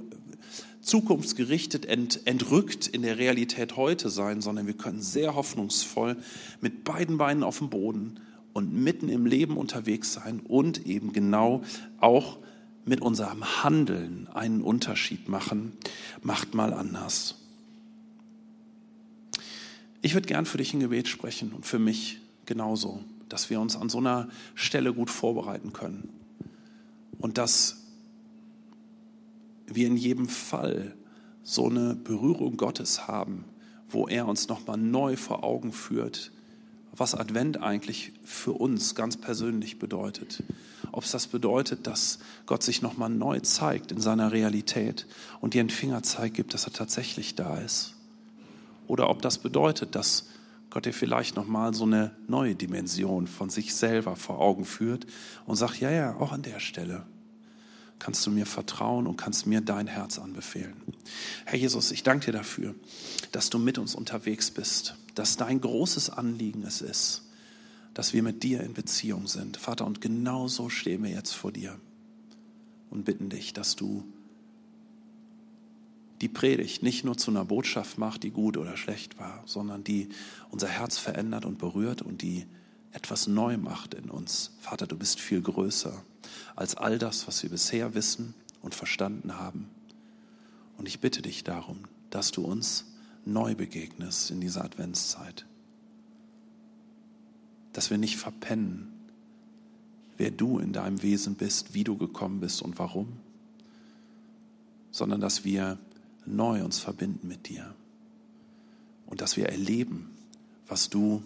zukunftsgerichtet 0.83 1.87
ent, 1.87 2.27
entrückt 2.27 2.87
in 2.87 3.01
der 3.01 3.17
Realität 3.17 3.75
heute 3.79 4.11
sein, 4.11 4.43
sondern 4.43 4.67
wir 4.67 4.75
können 4.75 5.01
sehr 5.01 5.35
hoffnungsvoll 5.35 6.19
mit 6.61 6.85
beiden 6.85 7.17
Beinen 7.17 7.43
auf 7.43 7.59
dem 7.59 7.71
Boden 7.71 8.21
und 8.53 8.75
mitten 8.75 9.09
im 9.09 9.25
Leben 9.25 9.57
unterwegs 9.57 10.13
sein 10.13 10.41
und 10.41 10.87
eben 10.87 11.15
genau 11.15 11.63
auch 11.99 12.37
mit 12.85 13.01
unserem 13.01 13.65
Handeln 13.65 14.29
einen 14.29 14.61
Unterschied 14.61 15.31
machen. 15.31 15.73
Macht 16.21 16.53
mal 16.53 16.75
anders. 16.75 17.37
Ich 20.03 20.15
würde 20.15 20.29
gern 20.29 20.47
für 20.47 20.59
dich 20.59 20.75
ein 20.75 20.81
Gebet 20.81 21.09
sprechen 21.09 21.53
und 21.53 21.67
für 21.67 21.79
mich 21.79 22.21
genauso 22.47 23.05
dass 23.29 23.51
wir 23.51 23.61
uns 23.61 23.77
an 23.77 23.89
so 23.89 23.99
einer 23.99 24.29
Stelle 24.55 24.93
gut 24.93 25.11
vorbereiten 25.11 25.73
können. 25.73 26.09
Und 27.19 27.39
dass 27.39 27.79
wir 29.67 29.87
in 29.87 29.97
jedem 29.97 30.29
Fall 30.29 30.95
so 31.43 31.69
eine 31.69 31.95
Berührung 31.95 32.57
Gottes 32.57 33.07
haben, 33.09 33.45
wo 33.89 34.07
er 34.07 34.27
uns 34.27 34.49
nochmal 34.49 34.79
neu 34.79 35.17
vor 35.17 35.45
Augen 35.45 35.73
führt, 35.73 36.31
was 36.93 37.15
Advent 37.15 37.63
eigentlich 37.63 38.13
für 38.25 38.53
uns 38.53 38.95
ganz 38.95 39.17
persönlich 39.17 39.79
bedeutet. 39.79 40.43
Ob 40.91 41.05
es 41.05 41.11
das 41.11 41.27
bedeutet, 41.27 41.87
dass 41.87 42.19
Gott 42.47 42.63
sich 42.63 42.83
nochmal 42.83 43.11
neu 43.11 43.41
zeigt 43.41 43.93
in 43.93 44.01
seiner 44.01 44.33
Realität 44.33 45.07
und 45.41 45.55
dir 45.55 45.61
einen 45.61 45.71
Fingerzeig 45.71 46.35
gibt, 46.35 46.55
dass 46.55 46.65
er 46.65 46.73
tatsächlich 46.73 47.35
da 47.35 47.59
ist. 47.59 47.98
Oder 48.89 49.09
ob 49.11 49.23
das 49.23 49.39
bedeutet, 49.39 49.95
dass 49.95 50.27
Gott 50.71 50.85
dir 50.85 50.93
vielleicht 50.93 51.37
nochmal 51.37 51.73
so 51.75 51.85
eine 51.85 52.17
neue 52.27 52.55
Dimension 52.55 53.27
von 53.27 53.49
sich 53.49 53.75
selber 53.75 54.17
vor 54.17 54.41
Augen 54.41 54.65
führt 54.65 55.07
und 55.47 55.57
sagt, 55.57 55.81
ja, 55.81 55.91
ja, 55.91 56.17
auch 56.17 56.33
an 56.33 56.43
der 56.43 56.59
Stelle 56.59 57.07
kannst 57.99 58.27
du 58.27 58.31
mir 58.31 58.47
vertrauen 58.47 59.07
und 59.07 59.17
kannst 59.17 59.47
mir 59.47 59.61
dein 59.61 59.87
Herz 59.87 60.19
anbefehlen. 60.19 60.75
Herr 61.47 61.59
Jesus, 61.59 61.91
ich 61.91 62.03
danke 62.03 62.27
dir 62.27 62.33
dafür, 62.33 62.75
dass 63.33 63.51
du 63.51 63.59
mit 63.59 63.79
uns 63.79 63.95
unterwegs 63.95 64.51
bist, 64.51 64.95
dass 65.15 65.37
dein 65.37 65.61
großes 65.61 66.11
Anliegen 66.11 66.63
es 66.63 66.81
ist, 66.81 67.23
dass 67.95 68.13
wir 68.13 68.23
mit 68.23 68.43
dir 68.43 68.61
in 68.61 68.75
Beziehung 68.75 69.27
sind. 69.27 69.57
Vater, 69.57 69.85
und 69.85 70.01
genau 70.01 70.49
so 70.49 70.69
stehen 70.69 71.03
wir 71.03 71.11
jetzt 71.11 71.33
vor 71.33 71.51
dir 71.51 71.79
und 72.91 73.05
bitten 73.05 73.31
dich, 73.31 73.53
dass 73.53 73.75
du 73.75 74.05
die 76.21 76.29
Predigt 76.29 76.83
nicht 76.83 77.05
nur 77.05 77.17
zu 77.17 77.31
einer 77.31 77.45
Botschaft 77.45 77.99
macht, 77.99 78.23
die 78.23 78.31
gut 78.31 78.57
oder 78.57 78.77
schlecht 78.77 79.19
war, 79.19 79.43
sondern 79.47 79.85
die 79.85 80.09
unser 80.51 80.69
Herz 80.69 80.99
verändert 80.99 81.45
und 81.45 81.59
berührt 81.59 82.03
und 82.03 82.23
die 82.23 82.47
etwas 82.93 83.27
neu 83.27 83.57
macht 83.57 83.95
in 83.95 84.11
uns. 84.11 84.53
Vater, 84.61 84.87
du 84.87 84.97
bist 84.97 85.21
viel 85.21 85.41
größer 85.41 86.03
als 86.57 86.75
all 86.75 86.99
das, 86.99 87.27
was 87.29 87.43
wir 87.43 87.51
bisher 87.51 87.95
wissen 87.95 88.35
und 88.63 88.75
verstanden 88.75 89.39
haben. 89.39 89.69
Und 90.77 90.89
ich 90.89 91.01
bitte 91.01 91.23
dich 91.23 91.45
darum, 91.45 91.79
dass 92.11 92.31
du 92.31 92.45
uns 92.45 92.87
neu 93.25 93.55
begegnest 93.55 94.31
in 94.31 94.41
dieser 94.41 94.65
Adventszeit. 94.65 95.47
Dass 97.73 97.91
wir 97.91 97.99
nicht 97.99 98.17
verpennen, 98.17 98.93
wer 100.17 100.31
du 100.31 100.59
in 100.59 100.73
deinem 100.73 101.03
Wesen 101.03 101.35
bist, 101.35 101.75
wie 101.75 101.85
du 101.85 101.97
gekommen 101.97 102.41
bist 102.41 102.63
und 102.63 102.79
warum, 102.79 103.09
sondern 104.91 105.21
dass 105.21 105.45
wir 105.45 105.79
neu 106.37 106.65
uns 106.65 106.79
verbinden 106.79 107.29
mit 107.29 107.49
dir 107.49 107.75
und 109.07 109.21
dass 109.21 109.37
wir 109.37 109.49
erleben, 109.49 110.11
was 110.67 110.91
du 110.91 111.23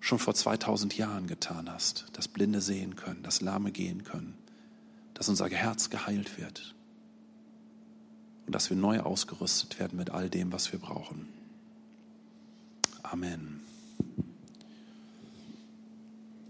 schon 0.00 0.18
vor 0.18 0.34
2000 0.34 0.96
Jahren 0.96 1.26
getan 1.26 1.70
hast, 1.70 2.06
dass 2.12 2.28
Blinde 2.28 2.60
sehen 2.60 2.96
können, 2.96 3.22
dass 3.22 3.40
Lahme 3.40 3.72
gehen 3.72 4.04
können, 4.04 4.34
dass 5.14 5.28
unser 5.28 5.48
Herz 5.48 5.90
geheilt 5.90 6.38
wird 6.38 6.74
und 8.46 8.54
dass 8.54 8.70
wir 8.70 8.76
neu 8.76 9.00
ausgerüstet 9.00 9.78
werden 9.78 9.98
mit 9.98 10.10
all 10.10 10.30
dem, 10.30 10.52
was 10.52 10.72
wir 10.72 10.78
brauchen. 10.78 11.28
Amen. 13.02 13.60